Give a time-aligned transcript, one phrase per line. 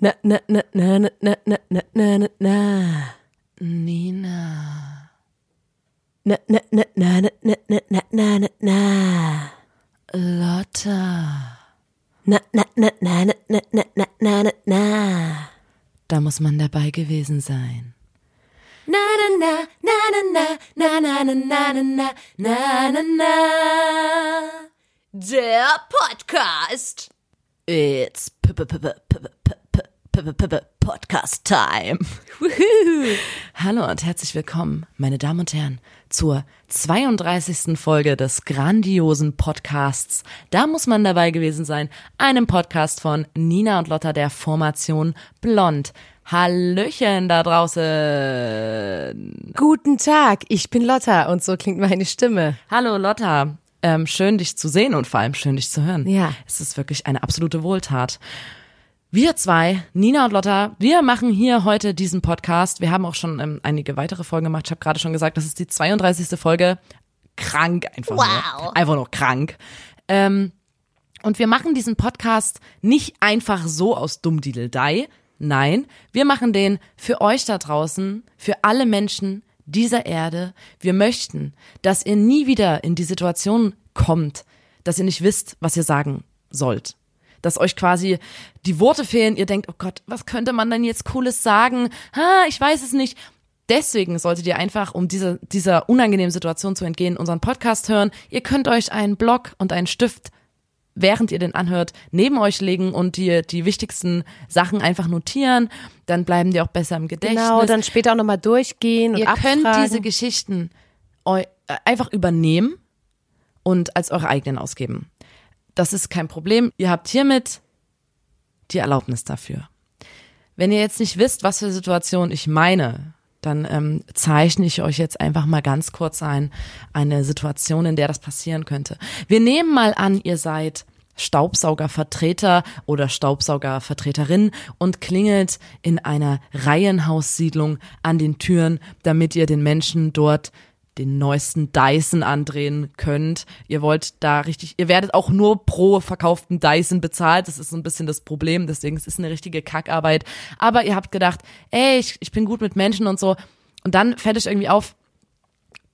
[0.00, 2.56] Na, na, na, na, na, na, na, na, na, na, na.
[3.60, 4.40] Nina.
[6.24, 8.78] Na, na, na, na, na, na, na, na, na, na, na.
[10.16, 11.04] Lotta.
[12.24, 14.82] Na, na, na, na, na, na, na, na, na, na, na.
[16.08, 17.92] Da muss man dabei gewesen sein.
[18.88, 19.52] Na, na, na,
[19.84, 20.46] na, na, na,
[20.80, 22.08] na, na, na, na, na,
[22.40, 23.34] na, na, na.
[25.12, 27.10] Der Podcast.
[27.68, 29.59] It's -p -p -p -p -p -p
[30.80, 31.98] Podcast Time.
[33.54, 37.78] Hallo und herzlich willkommen, meine Damen und Herren, zur 32.
[37.78, 40.22] Folge des grandiosen Podcasts.
[40.50, 45.94] Da muss man dabei gewesen sein, einem Podcast von Nina und Lotta der Formation Blond.
[46.26, 47.82] Hallöchen da draußen.
[49.56, 52.58] Guten Tag, ich bin Lotta und so klingt meine Stimme.
[52.70, 53.56] Hallo Lotta.
[53.82, 56.06] Ähm, schön dich zu sehen und vor allem schön dich zu hören.
[56.06, 56.34] Ja.
[56.46, 58.18] Es ist wirklich eine absolute Wohltat.
[59.12, 62.80] Wir zwei, Nina und Lotta, wir machen hier heute diesen Podcast.
[62.80, 64.66] Wir haben auch schon ähm, einige weitere Folgen gemacht.
[64.66, 66.38] Ich habe gerade schon gesagt, das ist die 32.
[66.38, 66.78] Folge.
[67.36, 68.62] Krank einfach Wow.
[68.62, 68.76] nur.
[68.76, 69.56] Einfach nur krank.
[70.06, 70.52] Ähm,
[71.24, 75.08] und wir machen diesen Podcast nicht einfach so aus Dummdideldei.
[75.38, 80.54] Nein, wir machen den für euch da draußen, für alle Menschen dieser Erde.
[80.78, 84.44] Wir möchten, dass ihr nie wieder in die Situation kommt,
[84.84, 86.96] dass ihr nicht wisst, was ihr sagen sollt.
[87.42, 88.18] Dass euch quasi
[88.66, 91.90] die Worte fehlen, ihr denkt, oh Gott, was könnte man denn jetzt Cooles sagen?
[92.14, 93.16] Ha, ich weiß es nicht.
[93.68, 98.10] Deswegen solltet ihr einfach, um dieser, dieser unangenehmen Situation zu entgehen, unseren Podcast hören.
[98.28, 100.32] Ihr könnt euch einen Block und einen Stift
[100.94, 105.68] während ihr den anhört, neben euch legen und die, die wichtigsten Sachen einfach notieren.
[106.06, 107.42] Dann bleiben die auch besser im Gedächtnis.
[107.42, 109.62] Genau, dann später auch nochmal durchgehen und ihr abfragen.
[109.62, 110.70] könnt diese Geschichten
[111.26, 111.44] äh,
[111.84, 112.76] einfach übernehmen
[113.62, 115.09] und als eure eigenen ausgeben.
[115.80, 116.74] Das ist kein Problem.
[116.76, 117.62] Ihr habt hiermit
[118.70, 119.70] die Erlaubnis dafür.
[120.54, 124.98] Wenn ihr jetzt nicht wisst, was für Situation ich meine, dann ähm, zeichne ich euch
[124.98, 126.52] jetzt einfach mal ganz kurz ein,
[126.92, 128.98] eine Situation, in der das passieren könnte.
[129.26, 130.84] Wir nehmen mal an, ihr seid
[131.16, 140.12] Staubsaugervertreter oder Staubsaugervertreterin und klingelt in einer Reihenhaussiedlung an den Türen, damit ihr den Menschen
[140.12, 140.52] dort
[140.98, 143.46] den neuesten Dyson andrehen könnt.
[143.68, 147.48] Ihr wollt da richtig, ihr werdet auch nur pro verkauften Dyson bezahlt.
[147.48, 148.66] Das ist so ein bisschen das Problem.
[148.66, 150.24] Deswegen es ist eine richtige Kackarbeit.
[150.58, 151.40] Aber ihr habt gedacht,
[151.70, 153.36] ey, ich, ich bin gut mit Menschen und so.
[153.84, 154.96] Und dann fällt euch irgendwie auf,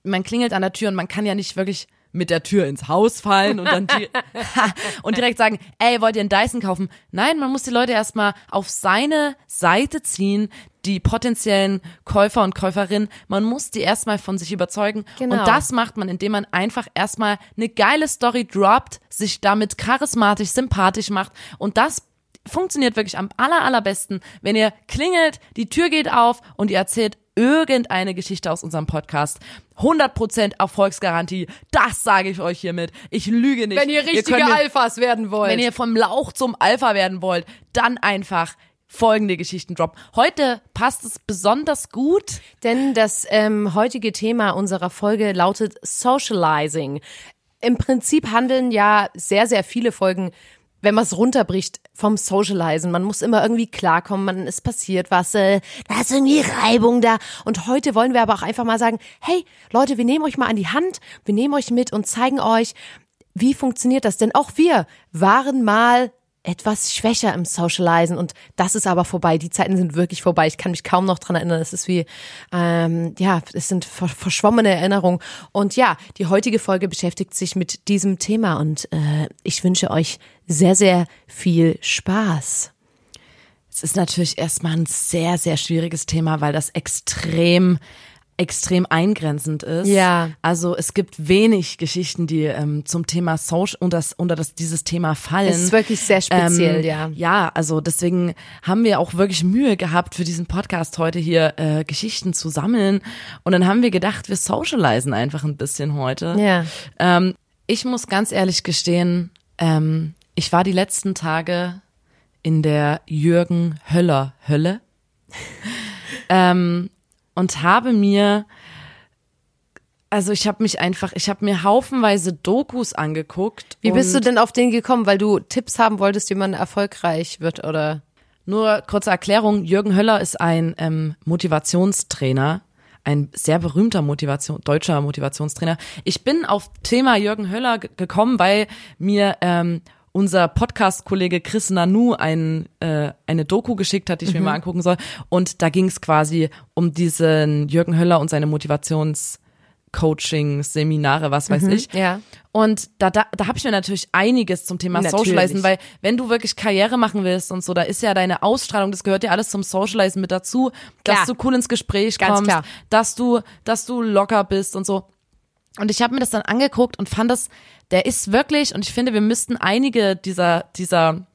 [0.03, 2.87] man klingelt an der Tür und man kann ja nicht wirklich mit der Tür ins
[2.87, 4.09] Haus fallen und dann di
[5.03, 6.89] und direkt sagen, ey, wollt ihr einen Dyson kaufen?
[7.11, 10.49] Nein, man muss die Leute erstmal auf seine Seite ziehen,
[10.87, 13.09] die potenziellen Käufer und Käuferinnen.
[13.27, 15.05] Man muss die erstmal von sich überzeugen.
[15.19, 15.37] Genau.
[15.39, 20.49] Und das macht man, indem man einfach erstmal eine geile Story droppt, sich damit charismatisch,
[20.49, 22.01] sympathisch macht und das
[22.47, 27.17] funktioniert wirklich am aller, allerbesten, wenn ihr klingelt, die Tür geht auf und ihr erzählt
[27.35, 29.39] irgendeine Geschichte aus unserem Podcast.
[29.77, 32.91] 100% Erfolgsgarantie, das sage ich euch hiermit.
[33.11, 33.79] Ich lüge nicht.
[33.79, 35.51] Wenn ihr richtige könnt mir- Alphas werden wollt.
[35.51, 38.55] Wenn ihr vom Lauch zum Alpha werden wollt, dann einfach
[38.87, 39.99] folgende Geschichten droppen.
[40.15, 42.41] Heute passt es besonders gut.
[42.63, 47.01] Denn das ähm, heutige Thema unserer Folge lautet Socializing.
[47.59, 50.31] Im Prinzip handeln ja sehr, sehr viele Folgen,
[50.81, 52.91] wenn man es runterbricht, vom Socializen.
[52.91, 57.17] Man muss immer irgendwie klarkommen, man, es passiert was, äh, da ist irgendwie Reibung da.
[57.45, 60.45] Und heute wollen wir aber auch einfach mal sagen, hey Leute, wir nehmen euch mal
[60.45, 62.73] an die Hand, wir nehmen euch mit und zeigen euch,
[63.33, 64.17] wie funktioniert das?
[64.17, 66.11] Denn auch wir waren mal
[66.43, 69.37] etwas schwächer im Socializen und das ist aber vorbei.
[69.37, 70.47] Die Zeiten sind wirklich vorbei.
[70.47, 71.61] Ich kann mich kaum noch dran erinnern.
[71.61, 72.05] Es ist wie,
[72.53, 75.19] ähm, ja, es sind ver verschwommene Erinnerungen.
[75.51, 80.19] Und ja, die heutige Folge beschäftigt sich mit diesem Thema und äh, ich wünsche euch
[80.47, 82.71] sehr, sehr viel Spaß.
[83.69, 87.77] Es ist natürlich erstmal ein sehr, sehr schwieriges Thema, weil das extrem
[88.37, 89.87] extrem eingrenzend ist.
[89.87, 90.29] Ja.
[90.43, 94.83] Also es gibt wenig Geschichten, die ähm, zum Thema Social unter das, unter das dieses
[94.83, 95.49] Thema fallen.
[95.49, 97.05] Es ist wirklich sehr speziell, ja.
[97.07, 101.55] Ähm, Ja, also deswegen haben wir auch wirklich Mühe gehabt für diesen Podcast heute hier
[101.57, 103.01] äh, Geschichten zu sammeln
[103.43, 106.35] und dann haben wir gedacht, wir socialisen einfach ein bisschen heute.
[106.37, 106.65] Ja.
[106.99, 107.33] Ähm,
[107.65, 111.81] ich muss ganz ehrlich gestehen, ähm, ich war die letzten Tage
[112.43, 114.79] in der Jürgen Höller Hölle
[116.29, 116.91] ähm,
[117.37, 118.45] und habe mir,
[120.09, 123.77] also ich habe mich einfach, ich habe mir haufenweise Dokus angeguckt.
[123.81, 125.05] Wie bist du denn auf den gekommen?
[125.05, 128.01] Weil du Tipps haben wolltest, wie man erfolgreich wird, oder?
[128.45, 132.61] Nur kurze Erklärung, Jürgen Höller ist ein ähm, Motivationstrainer,
[133.03, 135.77] ein sehr berühmter Motivation, deutscher Motivationstrainer.
[136.05, 138.67] Ich bin auf Thema Jürgen Höller ge- gekommen, weil
[138.97, 139.81] mir ähm,
[140.17, 144.39] unser Podcast-Kollege Chris Nanu ein, äh, eine Doku geschickt hat, die ich Mhm.
[144.39, 144.97] mir mal angucken soll.
[145.29, 149.37] Und da ging es quasi um diesen Jürgen Höller und seine Motivations-
[149.93, 151.91] Coaching, Seminare, was weiß ich.
[151.93, 151.99] Mhm.
[151.99, 152.19] ja.
[152.51, 155.27] Und da, da, da habe ich mir natürlich einiges zum Thema Natürlich.
[155.29, 158.91] Socializen, weil wenn du wirklich Karriere machen willst und so, da ist ja deine Ausstrahlung,
[158.91, 160.71] das gehört ja alles zum Socializen mit dazu,
[161.05, 161.17] Klar.
[161.17, 162.63] dass du cool ins Gespräch Ganz kommst, klar.
[162.89, 165.05] dass du, dass du locker bist und so.
[165.79, 167.49] Und ich habe mir das dann angeguckt und fand das,
[167.91, 171.25] der ist wirklich, und ich finde, wir müssten einige dieser, dieser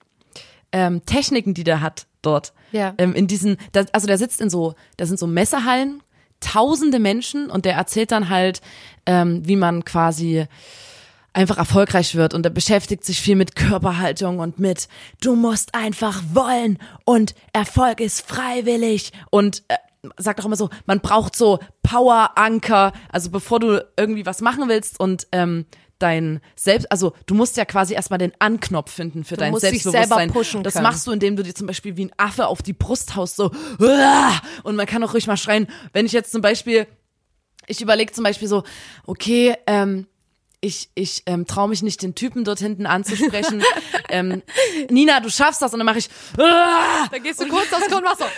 [0.72, 2.94] ähm, Techniken, die der hat dort, Ja.
[2.98, 6.02] ähm, in diesen, da, also der sitzt in so, da sind so Messehallen,
[6.40, 8.60] tausende Menschen und der erzählt dann halt,
[9.06, 10.46] ähm, wie man quasi
[11.34, 14.88] einfach erfolgreich wird und er beschäftigt sich viel mit Körperhaltung und mit
[15.22, 19.76] du musst einfach wollen und Erfolg ist freiwillig und äh,
[20.16, 24.98] sagt auch immer so, man braucht so Power-Anker, also bevor du irgendwie was machen willst
[24.98, 25.66] und ähm,
[25.98, 29.82] dein Selbst, also du musst ja quasi erstmal den Anknopf finden für dein musst dich
[29.82, 30.18] Selbstbewusstsein.
[30.18, 30.82] selber pushen das können.
[30.82, 33.50] machst du, indem du dir zum Beispiel wie ein Affe auf die Brust haust, so
[34.64, 36.86] und man kann auch ruhig mal schreien, wenn ich jetzt zum Beispiel
[37.68, 38.64] ich überlege zum Beispiel so,
[39.06, 40.06] okay, ähm,
[40.64, 43.64] ich, ich ähm, traue mich nicht, den Typen dort hinten anzusprechen.
[44.08, 44.42] ähm,
[44.88, 45.72] Nina, du schaffst das.
[45.72, 48.24] Und dann mache ich, "Ah!" Dann gehst du kurz aufs Klo und machst so.
[48.24, 48.30] und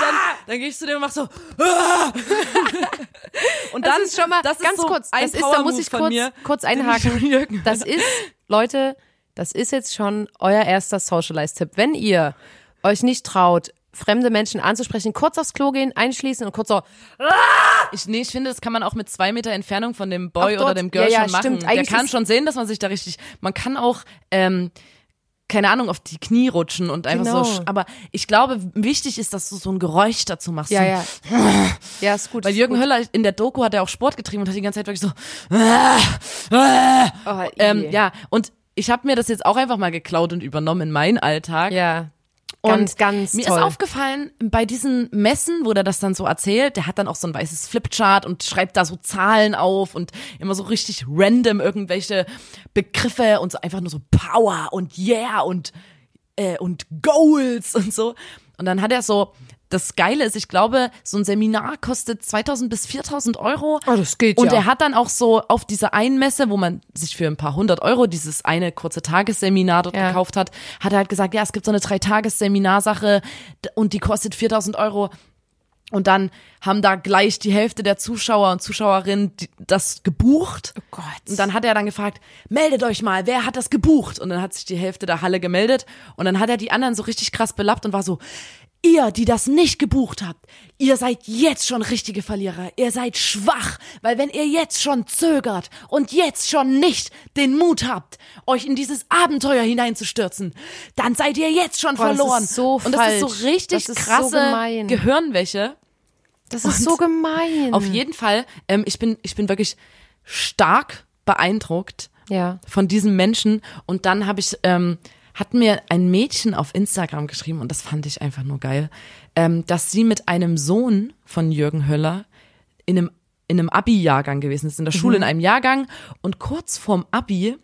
[0.00, 0.14] dann,
[0.46, 1.22] dann ich zu dem und mach so,
[1.58, 2.12] "Ah!"
[3.72, 5.10] und Das dann ist schon mal das ist ganz so kurz.
[5.10, 7.62] Das ist, da muss ich kurz, mir, kurz einhaken.
[7.64, 8.04] Das ist,
[8.46, 8.94] Leute,
[9.34, 11.70] das ist jetzt schon euer erster Socialize-Tipp.
[11.76, 12.34] Wenn ihr
[12.82, 16.82] euch nicht traut, fremde Menschen anzusprechen, kurz aufs Klo gehen, einschließen und kurz so,
[17.92, 20.58] Ich, nee, ich finde, das kann man auch mit zwei Meter Entfernung von dem Boy
[20.58, 21.40] oder dem Girl Ja, ja, schon machen.
[21.42, 21.62] stimmt.
[21.62, 24.00] Der Eigentlich kann ist- schon sehen, dass man sich da richtig, man kann auch,
[24.30, 24.70] ähm,
[25.46, 27.44] keine Ahnung, auf die Knie rutschen und einfach Genau.
[27.44, 30.70] so, aber ich glaube, wichtig ist, dass du so ein Geräusch dazu machst.
[30.72, 31.04] ja, ja.
[32.00, 32.44] Ja, ist gut.
[32.46, 32.82] Weil Jürgen gut.
[32.82, 35.00] Höller in der Doku hat er auch Sport getrieben und hat die ganze Zeit wirklich
[35.00, 35.12] so,
[37.26, 40.80] Oh, ähm, ja, und ich habe mir das jetzt auch einfach mal geklaut und übernommen
[40.82, 41.72] in meinen Alltag.
[41.72, 42.08] Ja.
[42.64, 43.58] Und Ganz, mir toll.
[43.58, 47.14] ist aufgefallen, bei diesen Messen, wo der das dann so erzählt, der hat dann auch
[47.14, 51.60] so ein weißes Flipchart und schreibt da so Zahlen auf und immer so richtig random
[51.60, 52.24] irgendwelche
[52.72, 55.72] Begriffe und so einfach nur so Power und Yeah und,
[56.36, 58.14] äh, und Goals und so.
[58.56, 59.34] Und dann hat er so,
[59.70, 63.80] das Geile ist, ich glaube, so ein Seminar kostet 2000 bis 4000 Euro.
[63.86, 64.58] Oh, das geht Und ja.
[64.58, 67.56] er hat dann auch so auf dieser einen Messe, wo man sich für ein paar
[67.56, 70.08] hundert Euro dieses eine kurze Tagesseminar dort Ja.
[70.08, 70.50] gekauft hat,
[70.80, 73.22] hat er halt gesagt, ja, es gibt so eine Drei-Tages-Seminarsache
[73.74, 75.10] und die kostet 4000 Euro.
[75.90, 76.30] Und dann
[76.60, 80.72] haben da gleich die Hälfte der Zuschauer und Zuschauerinnen die, das gebucht.
[80.78, 81.04] Oh Gott.
[81.28, 84.18] Und dann hat er dann gefragt, meldet euch mal, wer hat das gebucht?
[84.18, 85.84] Und dann hat sich die Hälfte der Halle gemeldet.
[86.16, 88.18] Und dann hat er die anderen so richtig krass belappt und war so,
[88.84, 90.46] ihr, die das nicht gebucht habt,
[90.78, 92.70] ihr seid jetzt schon richtige Verlierer.
[92.76, 97.84] Ihr seid schwach, weil wenn ihr jetzt schon zögert und jetzt schon nicht den Mut
[97.88, 100.54] habt, euch in dieses Abenteuer hineinzustürzen,
[100.96, 102.44] dann seid ihr jetzt schon Boah, das verloren.
[102.44, 104.86] ist so und das ist so richtig Das ist so krasse gemein.
[104.88, 105.76] Gehirnwäsche.
[106.50, 107.72] Das ist so gemein.
[107.72, 109.76] Auf jeden Fall, ähm, ich bin, ich bin wirklich
[110.22, 112.60] stark beeindruckt Ja.
[112.66, 113.62] von diesem Menschen.
[113.86, 114.98] Und dann habe ich, ähm,
[115.34, 118.88] hat mir ein Mädchen auf Instagram geschrieben und das fand ich einfach nur geil,
[119.34, 122.24] ähm, dass sie mit einem Sohn von Jürgen Höller
[122.86, 123.10] in einem,
[123.48, 125.88] in einem Abi-Jahrgang gewesen ist, in der Schule in einem Jahrgang.
[126.22, 127.56] Und kurz vorm Abi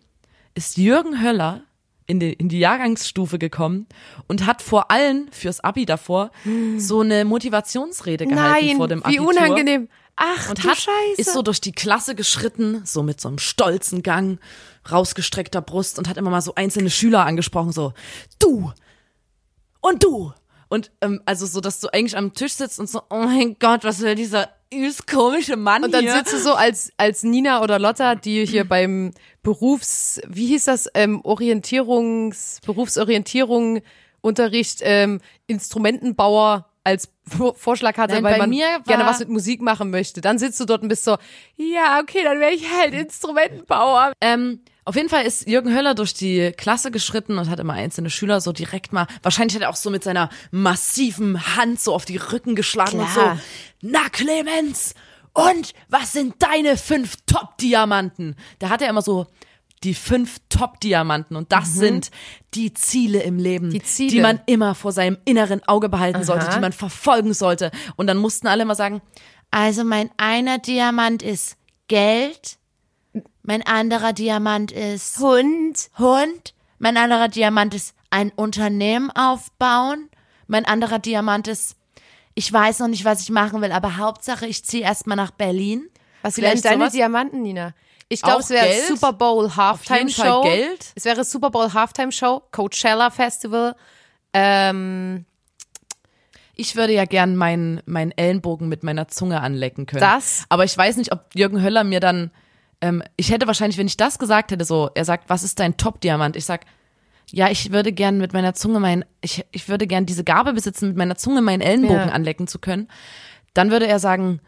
[0.55, 1.63] ist Jürgen Höller
[2.07, 3.87] in die, in die Jahrgangsstufe gekommen
[4.27, 6.33] und hat vor allen fürs Abi davor
[6.77, 9.89] so eine Motivationsrede gehalten Nein, vor dem wie Abitur unangenehm.
[10.23, 11.17] Ach, und hat, Scheiße.
[11.17, 14.39] ist so durch die Klasse geschritten, so mit so einem stolzen Gang,
[14.91, 17.95] rausgestreckter Brust und hat immer mal so einzelne Schüler angesprochen, so,
[18.39, 18.71] du
[19.81, 20.35] und du.
[20.69, 23.83] Und ähm, also so, dass du eigentlich am Tisch sitzt und so, oh mein Gott,
[23.83, 26.13] was will dieser übelst komische Mann Und dann hier?
[26.13, 29.13] sitzt du so als, als Nina oder Lotta, die hier beim
[29.43, 33.81] Berufs, wie hieß das, ähm, Orientierungs, Berufsorientierung,
[34.21, 37.09] Unterricht, ähm, Instrumentenbauer als
[37.57, 40.21] Vorschlag hatte, Nein, weil man gerne was mit Musik machen möchte.
[40.21, 41.17] Dann sitzt du dort und bist so,
[41.57, 44.13] ja, okay, dann wäre ich halt Instrumentenbauer.
[44.21, 48.11] Ähm, auf jeden Fall ist Jürgen Höller durch die Klasse geschritten und hat immer einzelne
[48.11, 52.05] Schüler so direkt mal, wahrscheinlich hat er auch so mit seiner massiven Hand so auf
[52.05, 53.39] die Rücken geschlagen und so, Klar.
[53.83, 54.95] na Clemens,
[55.33, 58.37] und was sind deine fünf Top-Diamanten?
[58.59, 59.27] Da hat er immer so
[59.85, 62.11] die fünf Top-Diamanten und das sind
[62.55, 63.71] die Ziele im Leben, Mhm.
[63.71, 64.11] Die Ziele.
[64.11, 66.55] die man immer vor seinem inneren Auge behalten sollte, Aha.
[66.55, 67.71] die man verfolgen sollte.
[67.97, 69.01] Und dann mussten alle immer sagen,
[69.51, 71.57] also mein einer Diamant ist
[71.89, 72.59] Geld,
[73.43, 75.91] mein anderer Diamant ist Hund.
[75.99, 76.55] Hund.
[76.79, 80.09] Mein anderer Diamant ist ein Unternehmen aufbauen.
[80.47, 81.77] Mein anderer Diamant ist,
[82.35, 85.89] ich weiß noch nicht, was ich machen will, aber Hauptsache, ich ziehe erstmal nach Berlin.
[86.23, 86.93] Was Vielleicht sind deine sowas.
[86.93, 87.73] Diamanten, Nina?
[88.13, 88.69] Ich glaube, es wäre?
[88.89, 90.43] Super Bowl Halftime Show.
[90.43, 90.93] Geld?
[90.97, 93.75] Es wäre Super Bowl Halftime Show, Coachella Festival.
[94.33, 95.25] Ähm,
[96.55, 100.01] Ich würde ja gern meinen meinen Ellenbogen mit meiner Zunge anlecken können.
[100.03, 100.45] Das?
[100.49, 102.31] Aber ich weiß nicht, ob Jürgen Höller mir dann,
[102.81, 105.77] ähm, ich hätte wahrscheinlich, wenn ich das gesagt hätte, so, er sagt, was ist dein
[105.77, 106.37] Top-Diamant?
[106.37, 106.67] Ich sag,
[107.31, 110.89] ja, ich würde gern mit meiner Zunge mein, ich, ich würde gern diese Gabe besitzen,
[110.89, 112.13] mit meiner Zunge meinen Ellenbogen Ja.
[112.13, 112.89] anlecken zu können.
[113.55, 114.41] Dann würde er sagen,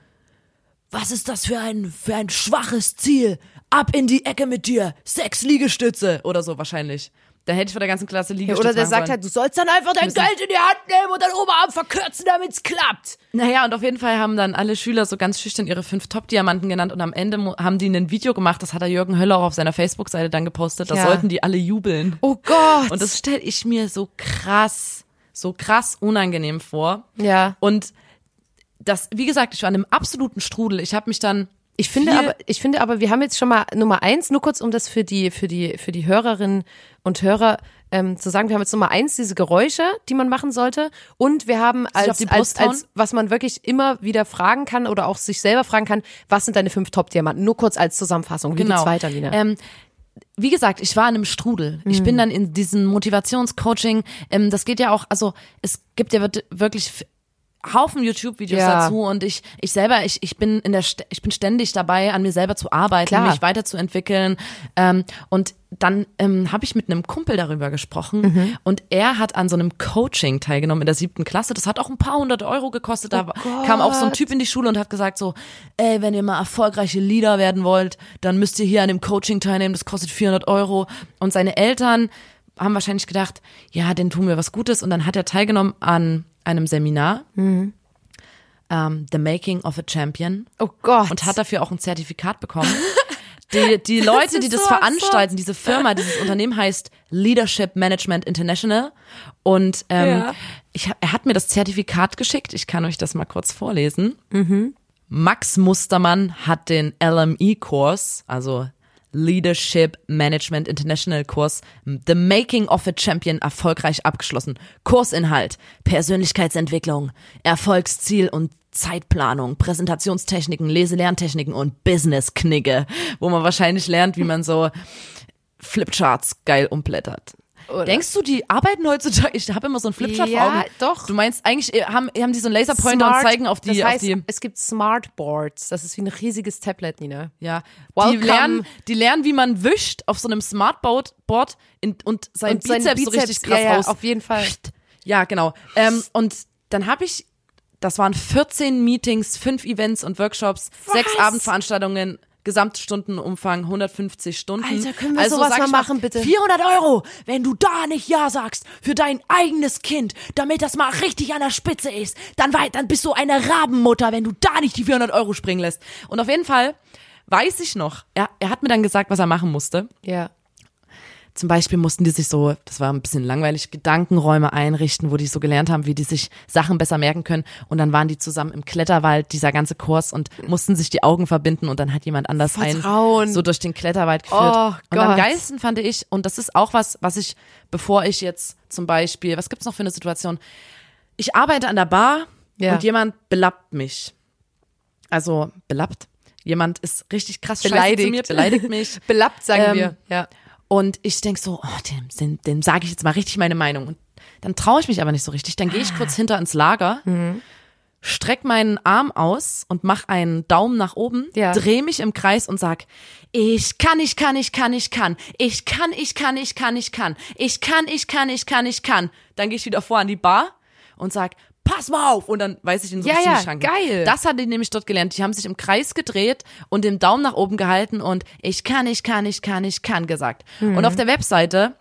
[0.91, 3.39] was ist das für ein, für ein schwaches Ziel?
[3.73, 7.11] Ab in die Ecke mit dir, sechs Liegestütze oder so wahrscheinlich.
[7.45, 9.69] Dann hätte ich vor der ganzen Klasse Liegestütze oder der sagt halt, du sollst dann
[9.69, 13.19] einfach dein Geld in die Hand nehmen und deinen Oberarm verkürzen, damit's klappt.
[13.33, 16.69] Naja, und auf jeden Fall haben dann alle Schüler so ganz schüchtern ihre fünf Top-Diamanten
[16.69, 19.43] genannt und am Ende haben die ein Video gemacht, das hat der Jürgen Höller auch
[19.43, 21.03] auf seiner Facebook-Seite dann gepostet, da Ja.
[21.09, 22.17] sollten die alle jubeln.
[22.21, 22.93] Oh Gott.
[22.93, 27.09] Und das stelle ich mir so krass, so krass unangenehm vor.
[27.17, 27.57] ja.
[27.59, 27.93] Und
[28.79, 30.79] das, wie gesagt, ich war in einem absoluten Strudel.
[30.81, 33.65] Ich habe mich dann Ich finde aber, ich finde aber, wir haben jetzt schon mal
[33.75, 36.65] Nummer eins, nur kurz, um das für die, für die, für die Hörerinnen
[37.03, 37.57] und Hörer
[37.91, 41.47] ähm, zu sagen, wir haben jetzt Nummer eins diese Geräusche, die man machen sollte, und
[41.47, 45.41] wir haben als, als, als, was man wirklich immer wieder fragen kann oder auch sich
[45.41, 47.45] selber fragen kann, was sind deine fünf Top-Diamanten?
[47.45, 48.55] Nur kurz als Zusammenfassung.
[48.55, 48.77] Wie genau.
[48.77, 49.33] geht's weiter, Lina?
[49.33, 49.57] Ähm,
[50.37, 51.83] wie gesagt, ich war in einem Strudel.
[51.85, 52.05] Ich Mhm.
[52.05, 54.05] bin dann in diesem Motivationscoaching.
[54.31, 57.07] Ähm, das geht ja auch, also es gibt ja wirklich
[57.73, 58.81] Haufen YouTube-Videos Ja.
[58.81, 62.23] dazu und ich, ich selber, ich, ich bin in der, ich bin ständig dabei, an
[62.23, 63.31] mir selber zu arbeiten, Klar.
[63.31, 64.37] mich weiterzuentwickeln.
[64.77, 68.59] Ähm, und dann ähm, habe ich mit einem Kumpel darüber gesprochen Mhm.
[68.65, 71.55] und er hat an so einem Coaching teilgenommen in der siebten Klasse.
[71.55, 73.13] Das hat auch ein paar hundert Euro gekostet.
[73.13, 75.33] Da Oh kam auch so ein Typ in die Schule und hat gesagt so,
[75.77, 79.41] ey, wenn ihr mal erfolgreiche Leader werden wollt, dann müsst ihr hier an dem Coaching
[79.41, 79.73] teilnehmen.
[79.73, 80.87] Das kostet 400 Euro.
[81.21, 82.11] Und seine Eltern
[82.59, 83.41] haben wahrscheinlich gedacht,
[83.71, 84.83] ja, den tun wir was Gutes.
[84.83, 87.73] Und dann hat er teilgenommen an einem Seminar, Mhm.
[88.71, 91.11] ähm, The Making of a Champion oh Gott.
[91.11, 92.73] und hat dafür auch ein Zertifikat bekommen.
[93.53, 98.93] Die, die Leute, die das so veranstalten, diese Firma, dieses Unternehmen heißt Leadership Management International.
[99.43, 100.35] Und ähm, Ja.
[100.73, 102.55] ich, er hat mir das Zertifikat geschickt.
[102.55, 104.17] Ich kann euch das mal kurz vorlesen.
[104.31, 104.75] Mhm.
[105.11, 108.71] Max Mustermann hat den LME-Kurs, also
[109.13, 114.59] Leadership Management International Kurs, The Making of a Champion erfolgreich abgeschlossen.
[114.85, 122.87] Kursinhalt, Persönlichkeitsentwicklung, Erfolgsziel und Zeitplanung, Präsentationstechniken, Leselerntechniken und Business-Knigge,
[123.21, 124.71] wo man wahrscheinlich lernt, wie man so
[125.59, 127.35] Flipcharts geil umblättert.
[127.87, 129.37] Denkst du, die arbeiten heutzutage?
[129.37, 130.65] Ich habe immer so einen Flipchart Ja, vor Augen.
[130.79, 131.07] doch.
[131.07, 133.85] Du meinst eigentlich, äh, haben, haben die so einen Laserpointer und zeigen auf die, das
[133.85, 135.69] heißt, auf die es gibt Smartboards.
[135.69, 137.31] Das ist wie ein riesiges Tablet, Nina.
[137.41, 137.63] Ja,
[137.95, 138.19] Welcome.
[138.19, 142.57] die lernen, die lernen, wie man wischt auf so einem Smartboard Board in, und sein
[142.57, 144.47] Und sein Bizeps, so richtig Bizeps, krass ja, ja, auf jeden Fall.
[145.05, 145.55] Ja, genau.
[145.77, 146.35] Ähm, und
[146.69, 147.27] dann habe ich,
[147.81, 152.19] das waren 14 Meetings, fünf Events und Workshops, sechs Abendveranstaltungen.
[152.45, 154.65] Gesamtstundenumfang 150 Stunden.
[154.65, 156.21] Alter, können wir also, sowas mal machen, bitte?
[156.21, 160.91] 400 Euro, wenn du da nicht Ja sagst für dein eigenes Kind, damit das mal
[160.91, 164.77] richtig an der Spitze ist, dann, dann bist du eine Rabenmutter, wenn du da nicht
[164.77, 165.81] die 400 Euro springen lässt.
[166.09, 166.75] Und auf jeden Fall
[167.27, 169.89] weiß ich noch, er, er hat mir dann gesagt, was er machen musste.
[170.03, 170.31] Ja.
[171.35, 175.27] Zum Beispiel mussten die sich so, das war ein bisschen langweilig, Gedankenräume einrichten, wo die
[175.27, 177.45] so gelernt haben, wie die sich Sachen besser merken können.
[177.69, 181.27] Und dann waren die zusammen im Kletterwald, dieser ganze Kurs, und mussten sich die Augen
[181.27, 183.23] verbinden und dann hat jemand anders Vertrauen.
[183.23, 184.41] einen so durch den Kletterwald geführt.
[184.43, 187.35] Oh und am geilsten fand ich, und das ist auch was, was ich,
[187.71, 190.39] bevor ich jetzt zum Beispiel, was gibt's noch für eine Situation?
[191.17, 192.27] Ich arbeite an der Bar
[192.59, 192.75] Ja.
[192.75, 194.15] und jemand belappt mich.
[195.09, 196.09] Also belappt.
[196.45, 198.03] Jemand ist richtig krass Beleidigt.
[198.09, 198.99] zu mir, beleidigt mich.
[199.07, 199.97] Belappt, sagen Ähm, wir.
[200.09, 200.29] Ja.
[200.73, 203.89] Und ich denk so, oh, dem, dem, dem sage ich jetzt mal richtig meine Meinung.
[203.89, 203.99] Und
[204.41, 205.55] dann traue ich mich aber nicht so richtig.
[205.57, 207.03] Dann gehe ich kurz hinter ins Lager,
[208.01, 211.53] streck meinen Arm aus und mach einen Daumen nach oben, Ja.
[211.53, 212.87] dreh mich im Kreis und sag,
[213.33, 216.91] ich kann, ich kann, ich kann, ich kann, ich kann, ich kann, ich kann, ich
[216.91, 219.11] kann, ich kann, ich kann, ich kann, ich kann.
[219.37, 220.53] Dann gehe ich wieder vor an die Bar
[220.97, 222.29] und sag, pass mal auf.
[222.29, 223.67] Und dann weiß ich in so Ja, ja, die Schranke.
[223.67, 224.05] geil.
[224.05, 225.17] Das hat die nämlich dort gelernt.
[225.17, 228.87] Die haben sich im Kreis gedreht und den Daumen nach oben gehalten und ich kann,
[228.87, 230.45] ich kann, ich kann, ich kann gesagt.
[230.61, 230.77] Mhm.
[230.77, 231.75] Und auf der Webseite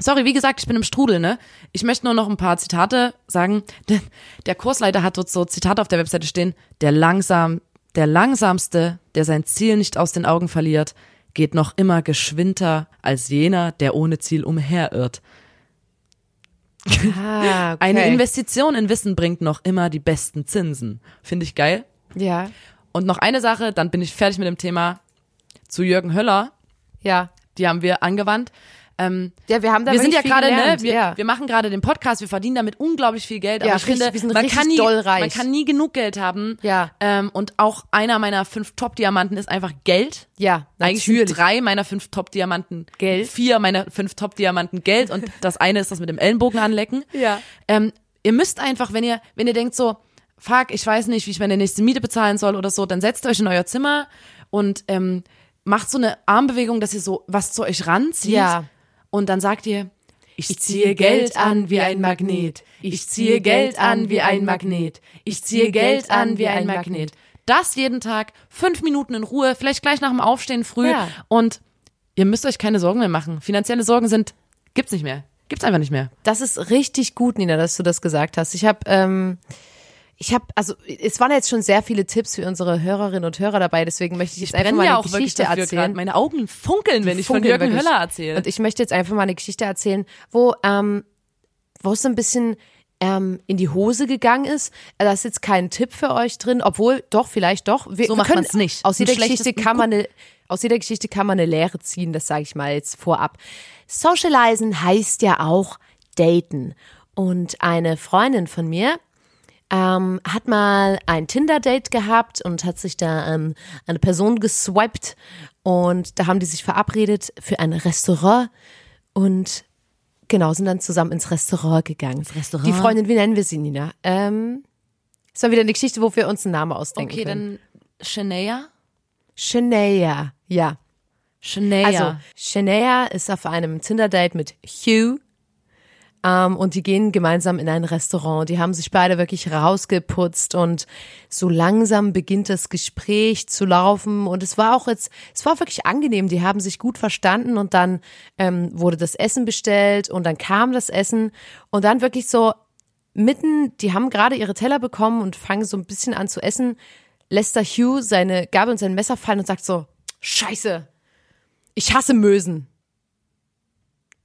[0.00, 1.40] Sorry, wie gesagt, ich bin im Strudel, ne?
[1.72, 3.64] Ich möchte nur noch ein paar Zitate sagen.
[3.88, 4.00] Der-
[4.46, 6.54] Der Kursleiter hat dort so Zitate auf der Webseite stehen.
[6.80, 7.60] Der langsam,
[7.96, 10.94] der langsamste, der sein Ziel nicht aus den Augen verliert,
[11.34, 15.20] geht noch immer geschwinder als jener, der ohne Ziel umherirrt.
[17.16, 17.84] Ah, okay.
[17.84, 21.00] Eine Investition in Wissen bringt noch immer die besten Zinsen.
[21.22, 21.84] Finde ich geil.
[22.14, 22.50] Ja.
[22.92, 25.00] Und noch eine Sache, dann bin ich fertig mit dem Thema
[25.68, 26.52] zu Jürgen Höller.
[27.02, 27.30] Ja.
[27.58, 28.52] Die haben wir angewandt.
[28.98, 31.16] Ähm, Ja, wir haben da wir sind ja gerade, ne, wir, ja.
[31.16, 34.02] wir machen gerade den Podcast, wir verdienen damit unglaublich viel Geld, Ja, aber ich richtig,
[34.04, 35.20] finde, wir sind man kann nie, doll reich.
[35.20, 36.58] man kann nie genug Geld haben.
[36.62, 36.90] Ja.
[37.00, 40.26] Ähm, und auch einer meiner fünf Top-Diamanten ist einfach Geld.
[40.36, 41.32] Ja, Eigentlich natürlich.
[41.32, 43.28] drei meiner fünf Top-Diamanten Geld.
[43.28, 47.04] Vier meiner fünf Top-Diamanten Geld und das eine ist das mit dem Ellenbogen anlecken.
[47.12, 47.40] Ja.
[47.68, 49.96] Ähm, ihr müsst einfach, wenn ihr, wenn ihr denkt so,
[50.38, 53.26] fuck, ich weiß nicht, wie ich meine nächste Miete bezahlen soll oder so, dann setzt
[53.26, 54.06] euch in euer Zimmer
[54.50, 55.24] und ähm,
[55.64, 58.32] macht so eine Armbewegung, dass ihr so was zu euch ranzieht.
[58.32, 58.64] Ja.
[59.10, 59.90] Und dann sagt ihr,
[60.36, 62.62] ich ziehe Geld an wie ein Magnet.
[62.80, 65.00] Ich ziehe Geld an wie ein Magnet.
[65.24, 67.12] Ich ziehe Geld an wie ein Magnet.
[67.44, 70.90] Das jeden Tag, fünf Minuten in Ruhe, vielleicht gleich nach dem Aufstehen früh.
[70.90, 71.08] Ja.
[71.28, 71.60] Und
[72.14, 73.40] ihr müsst euch keine Sorgen mehr machen.
[73.40, 74.34] Finanzielle Sorgen sind,
[74.74, 75.24] gibt's nicht mehr.
[75.48, 76.10] Gibt's einfach nicht mehr.
[76.22, 78.54] Das ist richtig gut, Nina, dass du das gesagt hast.
[78.54, 79.38] Ich habe, ähm,
[80.20, 83.60] ich habe, also es waren jetzt schon sehr viele Tipps für unsere Hörerinnen und Hörer
[83.60, 85.92] dabei, deswegen möchte ich jetzt einfach mal eine Geschichte erzählen.
[85.94, 87.78] Meine Augen funkeln, wenn ich von Jürgen wirklich.
[87.86, 88.36] Höller erzähle.
[88.38, 91.04] Und ich möchte jetzt einfach mal eine Geschichte erzählen, wo, ähm,
[91.82, 92.56] wo es so ein bisschen
[93.00, 94.72] ähm, in die Hose gegangen ist.
[94.98, 97.86] Da ist jetzt kein Tipp für euch drin, obwohl doch, vielleicht doch.
[97.88, 98.84] Wir, So macht können- man's nicht.
[98.84, 100.08] Aus jeder Geschichte kann man eine,
[100.48, 103.38] aus jeder Geschichte kann man eine Lehre ziehen, das sage ich mal jetzt vorab.
[103.86, 105.78] Socializen heißt ja auch
[106.16, 106.74] daten.
[107.14, 108.98] Und eine Freundin von mir,
[109.70, 113.54] ähm, hat mal ein Tinder-Date gehabt und hat sich da ähm,
[113.86, 115.16] eine Person geswiped
[115.62, 118.50] und da haben die sich verabredet für ein Restaurant
[119.12, 119.64] und
[120.28, 122.24] genau, sind dann zusammen ins Restaurant gegangen.
[122.34, 122.66] Restaurant?
[122.66, 123.92] Die Freundin, wie nennen wir sie, Nina?
[124.02, 124.64] Ähm,
[125.34, 127.58] ist mal wieder eine Geschichte, wo wir uns einen Namen ausdenken okay, können.
[127.98, 128.68] dann Shania?
[129.34, 130.78] Shania, ja.
[131.40, 131.86] Shania.
[131.86, 135.20] Also, Shania ist auf einem Tinder-Date mit Hugh.
[136.28, 138.48] Ähm, und die gehen gemeinsam in ein Restaurant.
[138.48, 140.86] Die haben sich beide wirklich rausgeputzt und
[141.30, 144.26] so langsam beginnt das Gespräch zu laufen.
[144.26, 146.28] Und es war auch jetzt, es war wirklich angenehm.
[146.28, 148.00] Die haben sich gut verstanden und dann
[148.36, 151.32] ähm, wurde das Essen bestellt und dann kam das Essen
[151.70, 152.52] und dann wirklich so
[153.14, 156.76] mitten, die haben gerade ihre Teller bekommen und fangen so ein bisschen an zu essen,
[157.30, 159.86] da Hugh seine Gabel und sein Messer fallen und sagt so,
[160.20, 160.86] Scheiße,
[161.74, 162.66] ich hasse Mösen.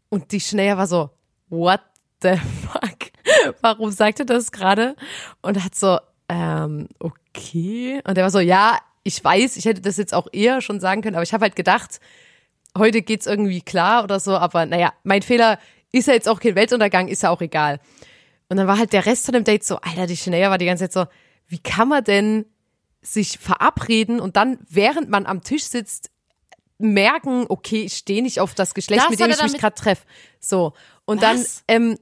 [0.09, 1.09] Und die Schneier war so,
[1.49, 1.81] what
[2.23, 2.37] the
[2.71, 3.55] fuck?
[3.61, 4.95] Warum sagt er das gerade?
[5.41, 5.99] Und hat so,
[6.29, 8.01] ähm, okay.
[8.05, 11.01] Und er war so, ja, ich weiß, ich hätte das jetzt auch eher schon sagen
[11.01, 11.99] können, aber ich habe halt gedacht,
[12.77, 15.59] heute geht's irgendwie klar oder so, aber naja, mein Fehler
[15.91, 17.79] ist ja jetzt auch kein Weltuntergang, ist ja auch egal.
[18.49, 20.65] Und dann war halt der Rest von dem Date so, Alter, die Schneier war die
[20.65, 21.05] ganze Zeit so,
[21.47, 22.45] wie kann man denn
[23.01, 26.09] sich verabreden und dann, während man am Tisch sitzt,
[26.77, 30.05] merken, okay, ich stehe nicht auf das Geschlecht, Das mit dem ich mich gerade treffe.
[30.39, 30.73] So.
[31.05, 31.63] Und dann Was?
[31.67, 31.97] ähm,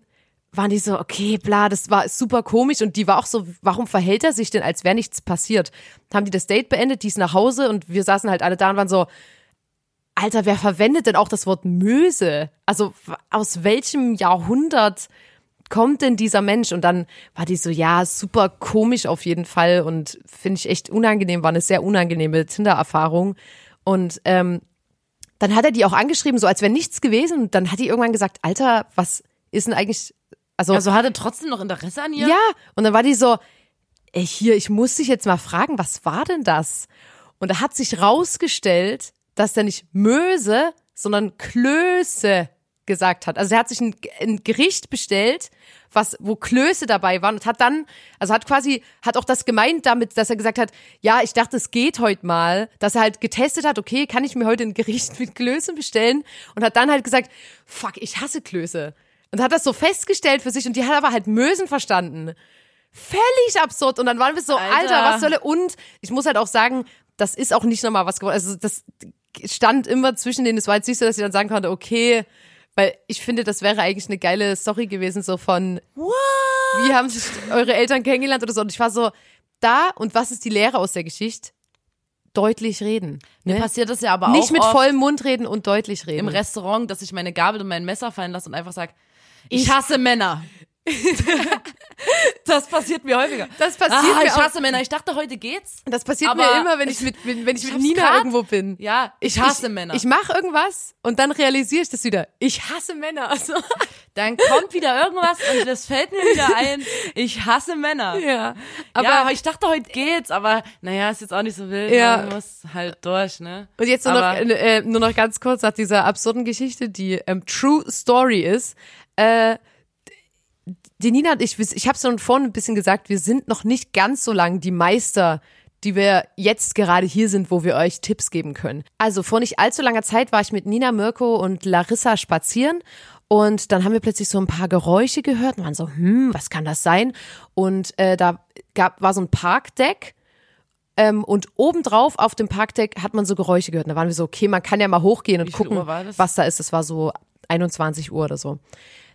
[0.53, 3.87] waren die so, okay, bla, das war super komisch und die war auch so, warum
[3.87, 5.71] verhält er sich denn, als wäre nichts passiert?
[6.13, 8.69] Haben die das Date beendet, die ist nach Hause und wir saßen halt alle da
[8.69, 9.07] und waren so,
[10.13, 12.49] Alter, wer verwendet denn auch das Wort Möse?
[12.65, 12.93] Also
[13.29, 15.07] aus welchem Jahrhundert
[15.69, 16.73] kommt denn dieser Mensch?
[16.73, 20.89] Und dann war die so, ja, super komisch auf jeden Fall und finde ich echt
[20.89, 23.35] unangenehm, war eine sehr unangenehme Tinder-Erfahrung.
[23.85, 24.61] Und ähm,
[25.39, 27.43] dann hat er die auch angeschrieben, so als wäre nichts gewesen.
[27.43, 30.13] Und dann hat die irgendwann gesagt, Alter, was ist denn eigentlich,
[30.57, 32.27] also, also hatte trotzdem noch Interesse an ihr?
[32.27, 32.39] ja,
[32.75, 33.37] und dann war die so,
[34.11, 36.87] ey, hier, ich muss dich jetzt mal fragen, was war denn das?
[37.39, 42.49] Und da hat sich rausgestellt, dass der nicht Möse, sondern Klöße
[42.85, 43.37] gesagt hat.
[43.37, 45.49] Also er hat sich ein, ein Gericht bestellt,
[45.91, 47.85] was, wo Klöße dabei waren und hat dann,
[48.19, 51.57] also hat quasi, hat auch das gemeint damit, dass er gesagt hat, ja, ich dachte,
[51.57, 54.73] es geht heute mal, dass er halt getestet hat, okay, kann ich mir heute ein
[54.73, 56.23] Gericht mit Klößen bestellen
[56.55, 57.31] und hat dann halt gesagt,
[57.65, 58.93] fuck, ich hasse Klöße.
[59.32, 62.34] Und hat das so festgestellt für sich und die hat aber halt Mösen verstanden.
[62.91, 64.00] Völlig absurd.
[64.00, 65.13] Und dann waren wir so, Alter, Alter.
[65.13, 65.46] was soll er?
[65.46, 68.34] Und ich muss halt auch sagen, das ist auch nicht nochmal was geworden.
[68.34, 68.84] Also das
[69.46, 70.58] stand immer zwischen denen.
[70.58, 72.26] Es war jetzt nicht so, dass ich dann sagen konnte, okay,
[72.76, 76.13] weil ich finde, das wäre eigentlich eine geile Story gewesen, so von, What?
[76.86, 78.62] wie haben sich eure Eltern kennengelernt oder so.
[78.62, 79.12] Und ich war so,
[79.60, 81.52] da, und was ist die Lehre aus der Geschichte?
[82.34, 83.20] Deutlich reden.
[83.44, 83.56] Ne?
[83.60, 86.20] Passiert das ja aber auch Nicht mit vollem Mund reden und deutlich reden.
[86.20, 88.94] im Restaurant, dass ich meine Gabel und mein Messer fallen lasse und einfach sage,
[89.49, 90.43] ich hasse Männer.
[92.45, 93.47] das passiert mir häufiger.
[93.60, 94.41] Das passiert ah, mir ich auch.
[94.41, 94.82] hasse Männer.
[94.82, 95.84] Ich dachte, heute geht's.
[95.86, 98.77] Das passiert mir immer, wenn ich mit, wenn wenn ich mit Nina grad- irgendwo bin.
[98.80, 99.93] Ja, ich hasse Männer.
[99.93, 102.27] Ich mache irgendwas und dann realisiere ich das wieder.
[102.39, 103.30] Ich hasse Männer.
[103.30, 103.54] Also,
[104.13, 106.84] Dann kommt wieder irgendwas und das fällt mir wieder ein.
[107.15, 108.17] Ich hasse Männer.
[108.17, 108.56] ja.
[108.93, 111.93] Aber, ja, aber ich dachte, heute geht's, aber naja, ist jetzt auch nicht so wild.
[111.93, 112.17] Ja.
[112.17, 113.69] Man muss halt durch, ne?
[113.77, 117.21] und jetzt nur noch, aber, äh, nur noch ganz kurz nach dieser absurden Geschichte, die
[117.25, 118.75] ähm, True Story ist.
[119.21, 119.57] Äh,
[120.99, 123.63] die Nina und ich, ich habe es schon vorhin ein bisschen gesagt, wir sind noch
[123.63, 125.41] nicht ganz so lang die Meister
[125.84, 128.84] die wir jetzt gerade hier sind, wo wir euch Tipps geben können.
[128.97, 132.84] Also vor nicht allzu langer Zeit war ich mit Nina Mirko und Larissa spazieren
[133.27, 136.49] und dann haben wir plötzlich so ein paar Geräusche gehört und waren so, hm, was
[136.49, 137.13] kann das sein?
[137.53, 140.15] Und äh, da gab, war so ein Parkdeck
[140.97, 143.88] ähm, und obendrauf auf dem Parkdeck hat man so Geräusche gehört.
[143.88, 146.43] Und da waren wir so, okay, man kann ja mal hochgehen und gucken, was da
[146.43, 146.60] ist.
[146.60, 147.13] Das war so
[147.47, 148.60] 21 Uhr oder so.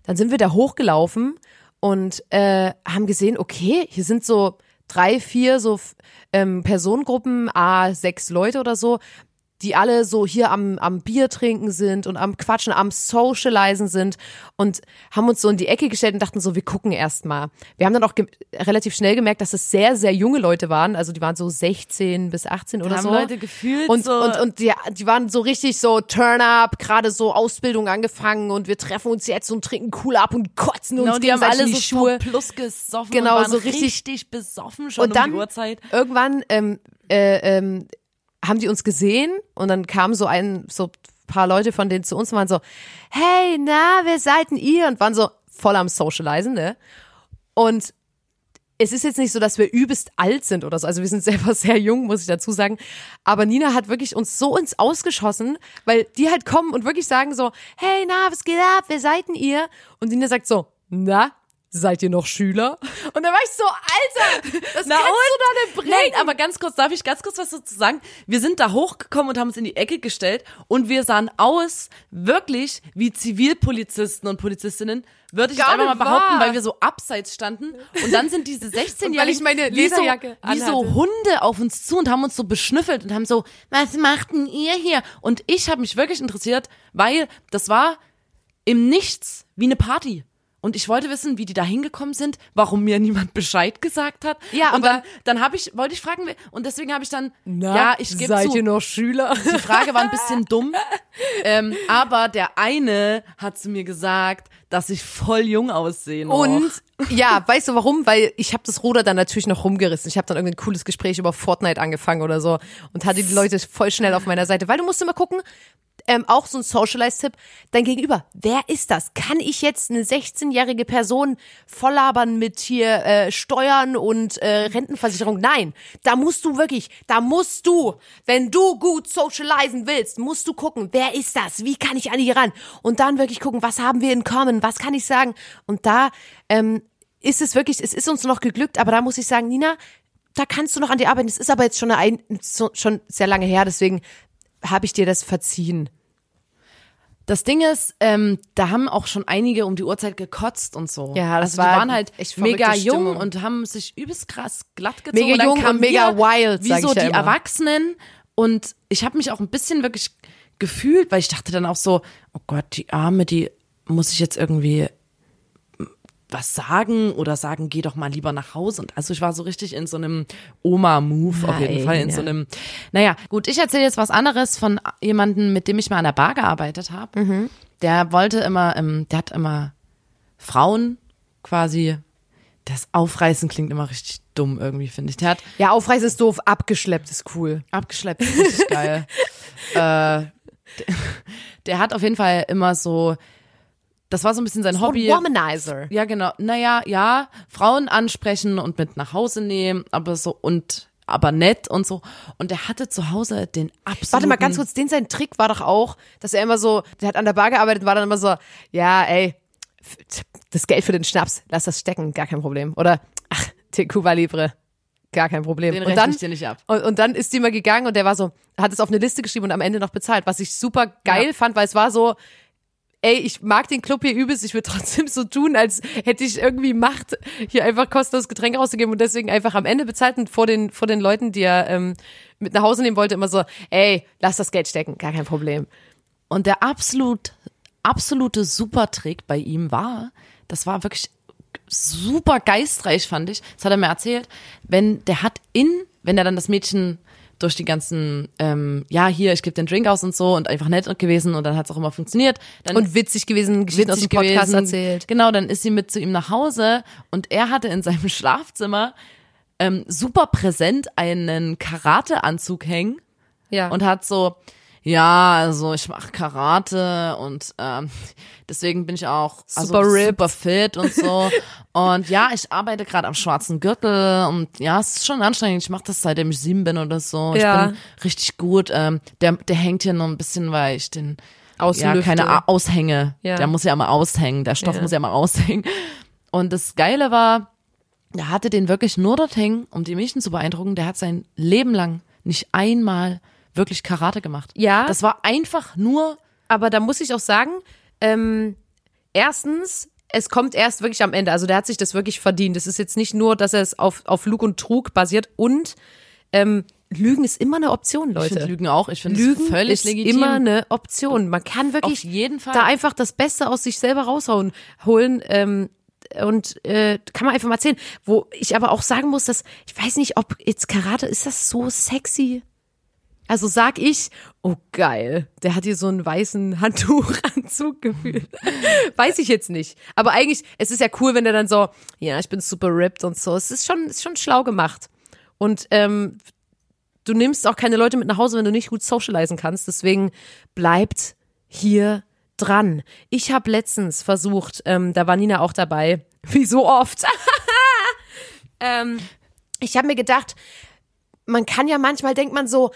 [0.07, 1.39] Dann sind wir da hochgelaufen
[1.81, 5.79] und äh, haben gesehen, okay, hier sind so drei, vier so
[6.33, 8.99] ähm, Personengruppen, a sechs Leute oder so,
[9.63, 14.17] die alle so hier am, am Bier trinken sind und am Quatschen, am Socializen sind
[14.57, 17.49] und haben uns so in die Ecke gestellt und dachten so, wir gucken erst mal.
[17.77, 18.13] Wir haben dann auch
[18.55, 20.95] relativ schnell gemerkt, dass es sehr, sehr junge Leute waren.
[20.97, 23.11] Also die waren so 16 bis 18 oder haben so.
[23.13, 27.11] Leute gefühlt und, so- und, und die, die waren so richtig so Turn up, gerade
[27.11, 31.07] so Ausbildung angefangen und wir treffen uns jetzt und trinken cool ab und kotzen uns
[31.07, 32.19] Genau, die haben alle in so die Schuhe.
[32.19, 35.81] plus gesoffen Genau, so richtig- richtig besoffen schon Und dann um die Uhrzeit.
[35.93, 37.87] irgendwann ähm, äh, ähm,
[38.47, 40.91] haben die uns gesehen und dann kamen so ein so
[41.27, 42.61] paar Leute von denen zu uns und waren so,
[43.11, 44.87] hey, na, wer seid denn ihr?
[44.87, 46.77] Und waren so voll am Socializen, ne?
[47.55, 47.93] Und
[48.79, 50.87] es ist jetzt nicht so, dass wir übelst alt sind oder so.
[50.87, 52.79] Also wir sind selber sehr jung, muss ich dazu sagen.
[53.25, 57.35] Aber Nina hat wirklich uns so ins Ausgeschossen, weil die halt kommen und wirklich sagen
[57.35, 58.85] so, hey, na, was geht ab?
[58.89, 59.69] Wer seid denn ihr?
[60.01, 61.33] Und Nina sagt so, na,
[61.71, 62.79] seid ihr noch Schüler?
[63.13, 65.17] Und da war ich so, Alter, das Na kannst und?
[65.29, 65.91] du doch nicht bringen.
[65.91, 68.01] Nein, aber ganz kurz, darf ich ganz kurz was dazu sagen?
[68.27, 71.89] Wir sind da hochgekommen und haben uns in die Ecke gestellt und wir sahen aus,
[72.11, 76.41] wirklich wie Zivilpolizisten und Polizistinnen, würde ich jetzt einfach mal nicht behaupten, wahr.
[76.41, 77.75] weil wir so abseits standen.
[78.05, 80.95] Und dann sind diese 16-Jährigen weil ich meine wie, so, wie so.
[80.95, 84.47] Hunde auf uns zu und haben uns so beschnüffelt und haben so, was macht denn
[84.47, 85.03] ihr hier?
[85.21, 87.99] Und ich habe mich wirklich interessiert, weil das war
[88.65, 90.25] im Nichts wie eine Party.
[90.67, 94.37] Und ich wollte wissen, wie die da hingekommen sind, warum mir niemand Bescheid gesagt hat.
[94.53, 97.33] Ja, und aber- dann, dann habe ich, wollte ich fragen, und deswegen habe ich dann,
[97.45, 99.33] Na, ja, ich gebe seid zu, ihr noch Schüler?
[99.35, 100.75] die Frage war ein bisschen dumm,
[101.45, 106.27] ähm, aber der eine hat zu mir gesagt, dass ich voll jung aussehe.
[106.27, 106.41] noch.
[106.41, 106.71] Und
[107.11, 108.05] ja, weißt du warum?
[108.05, 110.09] Weil ich habe das Ruder dann natürlich noch rumgerissen.
[110.09, 112.59] Ich habe dann irgendein cooles Gespräch über Fortnite angefangen oder so
[112.93, 114.67] und hatte die Leute voll schnell auf meiner Seite.
[114.67, 115.41] Weil du musst immer gucken,
[116.07, 117.33] ähm, auch so ein Socialize-Tipp,
[117.71, 119.13] dein Gegenüber, wer ist das?
[119.15, 125.39] Kann ich jetzt eine 16-jährige Person volllabern mit hier äh, Steuern und äh, Rentenversicherung?
[125.41, 130.55] Nein, da musst du wirklich, da musst du, wenn du gut socialisen willst, musst du
[130.55, 131.65] gucken, wer ist das?
[131.65, 132.53] Wie kann ich an die ran?
[132.83, 134.63] Und dann wirklich gucken, was haben wir in common?
[134.63, 135.35] Was kann ich sagen?
[135.67, 136.11] Und da
[136.49, 136.83] ähm,
[137.21, 139.77] ist es wirklich, es ist uns noch geglückt, aber da muss ich sagen, Nina,
[140.37, 141.29] da kannst du noch an dir arbeiten.
[141.29, 144.03] Es ist aber jetzt schon, eine, schon sehr lange her, deswegen
[144.65, 145.89] habe ich dir das verziehen.
[147.27, 151.13] Das Ding ist, ähm, da haben auch schon einige um die Uhrzeit gekotzt und so.
[151.17, 153.17] Ja, das also die war waren halt echt mega jung Stimmung.
[153.17, 155.27] und haben sich übelst krass glatt gezogen.
[155.27, 157.19] Mega und jung kamen und mega wir, wild, wie so ja die immer.
[157.19, 157.97] Erwachsenen
[158.37, 160.13] und ich habe mich auch ein bisschen wirklich
[160.61, 163.51] gefühlt, weil ich dachte dann auch so, oh Gott, die Arme, die
[163.87, 164.89] muss ich jetzt irgendwie
[166.29, 168.83] was sagen oder sagen, geh doch mal lieber nach Hause.
[168.83, 170.27] Und also ich war so richtig in so einem
[170.63, 172.15] Oma-Move auf jeden Fall, in ja.
[172.15, 172.47] so einem,
[172.93, 176.13] naja, gut, ich erzähle jetzt was anderes von jemandem, mit dem ich mal an der
[176.13, 177.25] Bar gearbeitet habe.
[177.25, 177.51] Mhm.
[177.83, 179.73] Der wollte immer, ähm, der hat immer
[180.37, 180.99] Frauen
[181.43, 181.97] quasi,
[182.65, 185.17] das Aufreißen klingt immer richtig dumm irgendwie, finde ich.
[185.17, 187.63] Der hat Ja, aufreißen ist doof, abgeschleppt ist cool.
[187.71, 189.07] abgeschleppt, richtig geil.
[189.75, 190.31] äh, der,
[191.67, 193.17] der hat auf jeden Fall immer so,
[194.11, 195.09] das war so ein bisschen sein Hobby.
[195.09, 195.91] Womanizer.
[195.91, 196.33] Ja, genau.
[196.39, 201.87] Naja, ja, Frauen ansprechen und mit nach Hause nehmen, aber so und aber nett und
[201.87, 202.03] so.
[202.37, 204.13] Und er hatte zu Hause den absoluten.
[204.13, 207.09] Warte mal ganz kurz, den sein Trick war doch auch, dass er immer so, der
[207.09, 208.35] hat an der Bar gearbeitet, war dann immer so,
[208.73, 209.37] ja, ey,
[210.51, 212.73] das Geld für den Schnaps, lass das stecken, gar kein Problem.
[212.77, 213.47] Oder, ach,
[213.89, 214.55] Cuba Libre,
[215.13, 215.75] gar kein Problem.
[215.75, 216.59] Den und dann, ich dir nicht ab.
[216.67, 218.99] Und, und dann ist die mal gegangen und der war so, hat es auf eine
[218.99, 221.33] Liste geschrieben und am Ende noch bezahlt, was ich super geil Ja.
[221.33, 222.17] fand, weil es war so,
[223.03, 226.39] ey, ich mag den Club hier übelst, ich würde trotzdem so tun, als hätte ich
[226.39, 227.17] irgendwie Macht,
[227.49, 230.89] hier einfach kostenlos Getränke rauszugeben und deswegen einfach am Ende bezahlt und vor den, vor
[230.89, 231.95] den Leuten, die er ähm,
[232.39, 235.67] mit nach Hause nehmen wollte, immer so, ey, lass das Geld stecken, gar kein Problem.
[236.29, 237.33] Und der absolut,
[237.83, 240.11] absolute Supertrick bei ihm war,
[240.49, 241.11] das war wirklich
[241.69, 243.43] super geistreich, fand ich.
[243.57, 244.29] Das hat er mir erzählt.
[244.63, 245.69] Wenn der hat in,
[246.03, 246.99] wenn er dann das Mädchen
[247.39, 250.69] durch die ganzen, ähm, ja, hier, ich gebe den Drink aus und so und einfach
[250.69, 252.39] nett gewesen und dann hat es auch immer funktioniert.
[252.65, 254.65] Dann Und witzig gewesen, Geschichten aus dem witzig Podcast gewesen.
[254.65, 255.09] erzählt.
[255.09, 258.95] Genau, dann ist sie mit zu ihm nach Hause und er hatte in seinem Schlafzimmer
[259.59, 262.97] ähm, super präsent einen Karateanzug hängen
[263.51, 263.69] Ja.
[263.69, 264.37] und hat so,
[264.89, 267.91] Ja, also ich mache Karate und ähm,
[268.49, 270.09] deswegen bin ich auch also Super ripped.
[270.21, 271.29] super fit und so.
[271.73, 275.65] und ja, ich arbeite gerade am schwarzen Gürtel und ja, es ist schon anstrengend.
[275.65, 277.33] Ich mache das seitdem ich sieben bin oder so.
[277.35, 277.67] Ich Ja.
[277.67, 278.71] bin richtig gut.
[278.73, 281.17] Ähm, der, der hängt hier noch ein bisschen, weil ich den
[281.59, 282.03] ja, Auslüfte.
[282.03, 283.17] keine A- Aushänge.
[283.23, 283.35] Ja.
[283.37, 284.45] Der muss ja immer aushängen.
[284.45, 284.83] Der Stoff Ja.
[284.83, 285.65] muss ja immer aushängen.
[286.31, 287.51] Und das Geile war,
[288.17, 290.77] er hatte den wirklich nur dort hängen, um die Mädchen zu beeindrucken.
[290.77, 293.21] Der hat sein Leben lang nicht einmal
[293.57, 294.51] wirklich Karate gemacht.
[294.55, 294.87] Ja.
[294.87, 297.51] Das war einfach nur, Aber da muss ich auch sagen,
[298.01, 298.57] ähm,
[299.13, 301.33] erstens, es kommt erst wirklich am Ende.
[301.33, 302.57] Also der hat sich das wirklich verdient.
[302.57, 305.75] Es ist jetzt nicht nur, dass er es auf, auf Lug und Trug basiert und
[306.33, 308.35] ähm, Lügen ist immer eine Option, ich Leute.
[308.35, 310.17] finde Lügen auch, ich finde Lügen es völlig ist legitim.
[310.19, 311.29] immer eine Option.
[311.29, 312.55] Man kann wirklich Auf jeden Fall.
[312.55, 314.53] da einfach das Beste aus sich selber raushauen,
[314.85, 315.21] holen.
[315.27, 315.69] Ähm,
[316.23, 317.77] und äh, kann man einfach mal erzählen.
[318.05, 321.49] Wo ich aber auch sagen muss, dass ich weiß nicht, ob jetzt Karate ist das
[321.49, 322.43] so sexy.
[323.29, 324.11] Also sag ich,
[324.43, 328.29] oh geil, der hat hier so einen weißen Handtuchanzug gefühlt.
[328.97, 329.79] Weiß ich jetzt nicht.
[329.97, 333.05] Aber eigentlich, es ist ja cool, wenn der dann so, ja, ich bin super ripped
[333.05, 333.35] und so.
[333.35, 334.89] Es ist schon, ist schon schlau gemacht.
[335.39, 336.19] Und ähm,
[337.05, 339.67] du nimmst auch keine Leute mit nach Hause, wenn du nicht gut socialisen kannst.
[339.69, 340.13] Deswegen
[340.55, 341.17] bleibt
[341.49, 342.05] hier
[342.37, 342.83] dran.
[343.11, 347.05] Ich habe letztens versucht, ähm, da war Nina auch dabei, wie so oft.
[348.61, 348.99] ähm,
[349.61, 350.35] ich habe mir gedacht,
[351.25, 352.73] man kann ja manchmal denkt man so,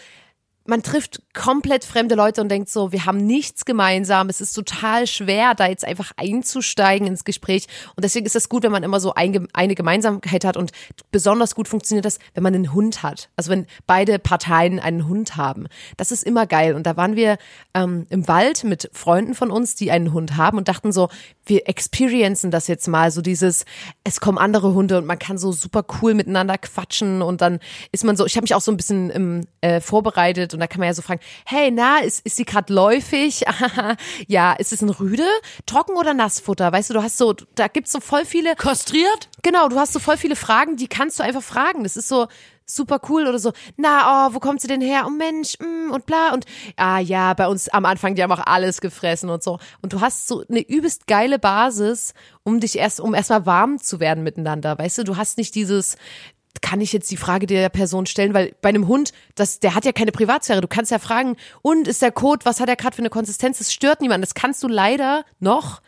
[0.66, 4.28] man trifft komplett fremde Leute und denkt so, wir haben nichts gemeinsam.
[4.28, 7.66] Es ist total schwer, da jetzt einfach einzusteigen ins Gespräch.
[7.96, 10.56] Und deswegen ist es gut, wenn man immer so ein, eine Gemeinsamkeit hat.
[10.56, 10.72] Und
[11.10, 13.30] besonders gut funktioniert das, wenn man einen Hund hat.
[13.36, 15.66] Also wenn beide Parteien einen Hund haben.
[15.96, 16.74] Das ist immer geil.
[16.74, 17.38] Und da waren wir
[17.74, 21.08] ähm, im Wald mit Freunden von uns, die einen Hund haben und dachten so,
[21.46, 23.10] wir experiencen das jetzt mal.
[23.10, 23.64] So dieses,
[24.04, 27.22] es kommen andere Hunde und man kann so super cool miteinander quatschen.
[27.22, 27.60] Und dann
[27.92, 30.66] ist man so, ich habe mich auch so ein bisschen ähm, äh, vorbereitet und da
[30.66, 33.44] kann man ja so fragen, hey, na, ist, ist sie gerade läufig?
[34.26, 35.26] ja, ist es ein Rüde?
[35.66, 36.72] Trocken oder Nassfutter?
[36.72, 38.54] Weißt du, du hast so, da gibt's so voll viele.
[38.56, 39.28] Kastriert?
[39.42, 41.82] Genau, du hast so voll viele Fragen, die kannst du einfach fragen.
[41.82, 42.28] Das ist so
[42.74, 43.52] super cool oder so.
[43.76, 45.04] Na, oh, wo kommt sie denn her?
[45.06, 48.46] Oh Mensch, mm, und bla und ah ja, bei uns am Anfang die haben auch
[48.46, 49.58] alles gefressen und so.
[49.82, 54.00] Und du hast so eine übelst geile Basis, um dich erst um erstmal warm zu
[54.00, 54.78] werden miteinander.
[54.78, 55.96] Weißt du, du hast nicht dieses
[56.62, 59.84] kann ich jetzt die Frage der Person stellen, weil bei einem Hund, das, der hat
[59.84, 60.60] ja keine Privatsphäre.
[60.60, 63.58] Du kannst ja fragen, und ist der Kot, was hat er gerade für eine Konsistenz?
[63.58, 64.22] Das stört niemanden.
[64.22, 65.80] Das kannst du leider noch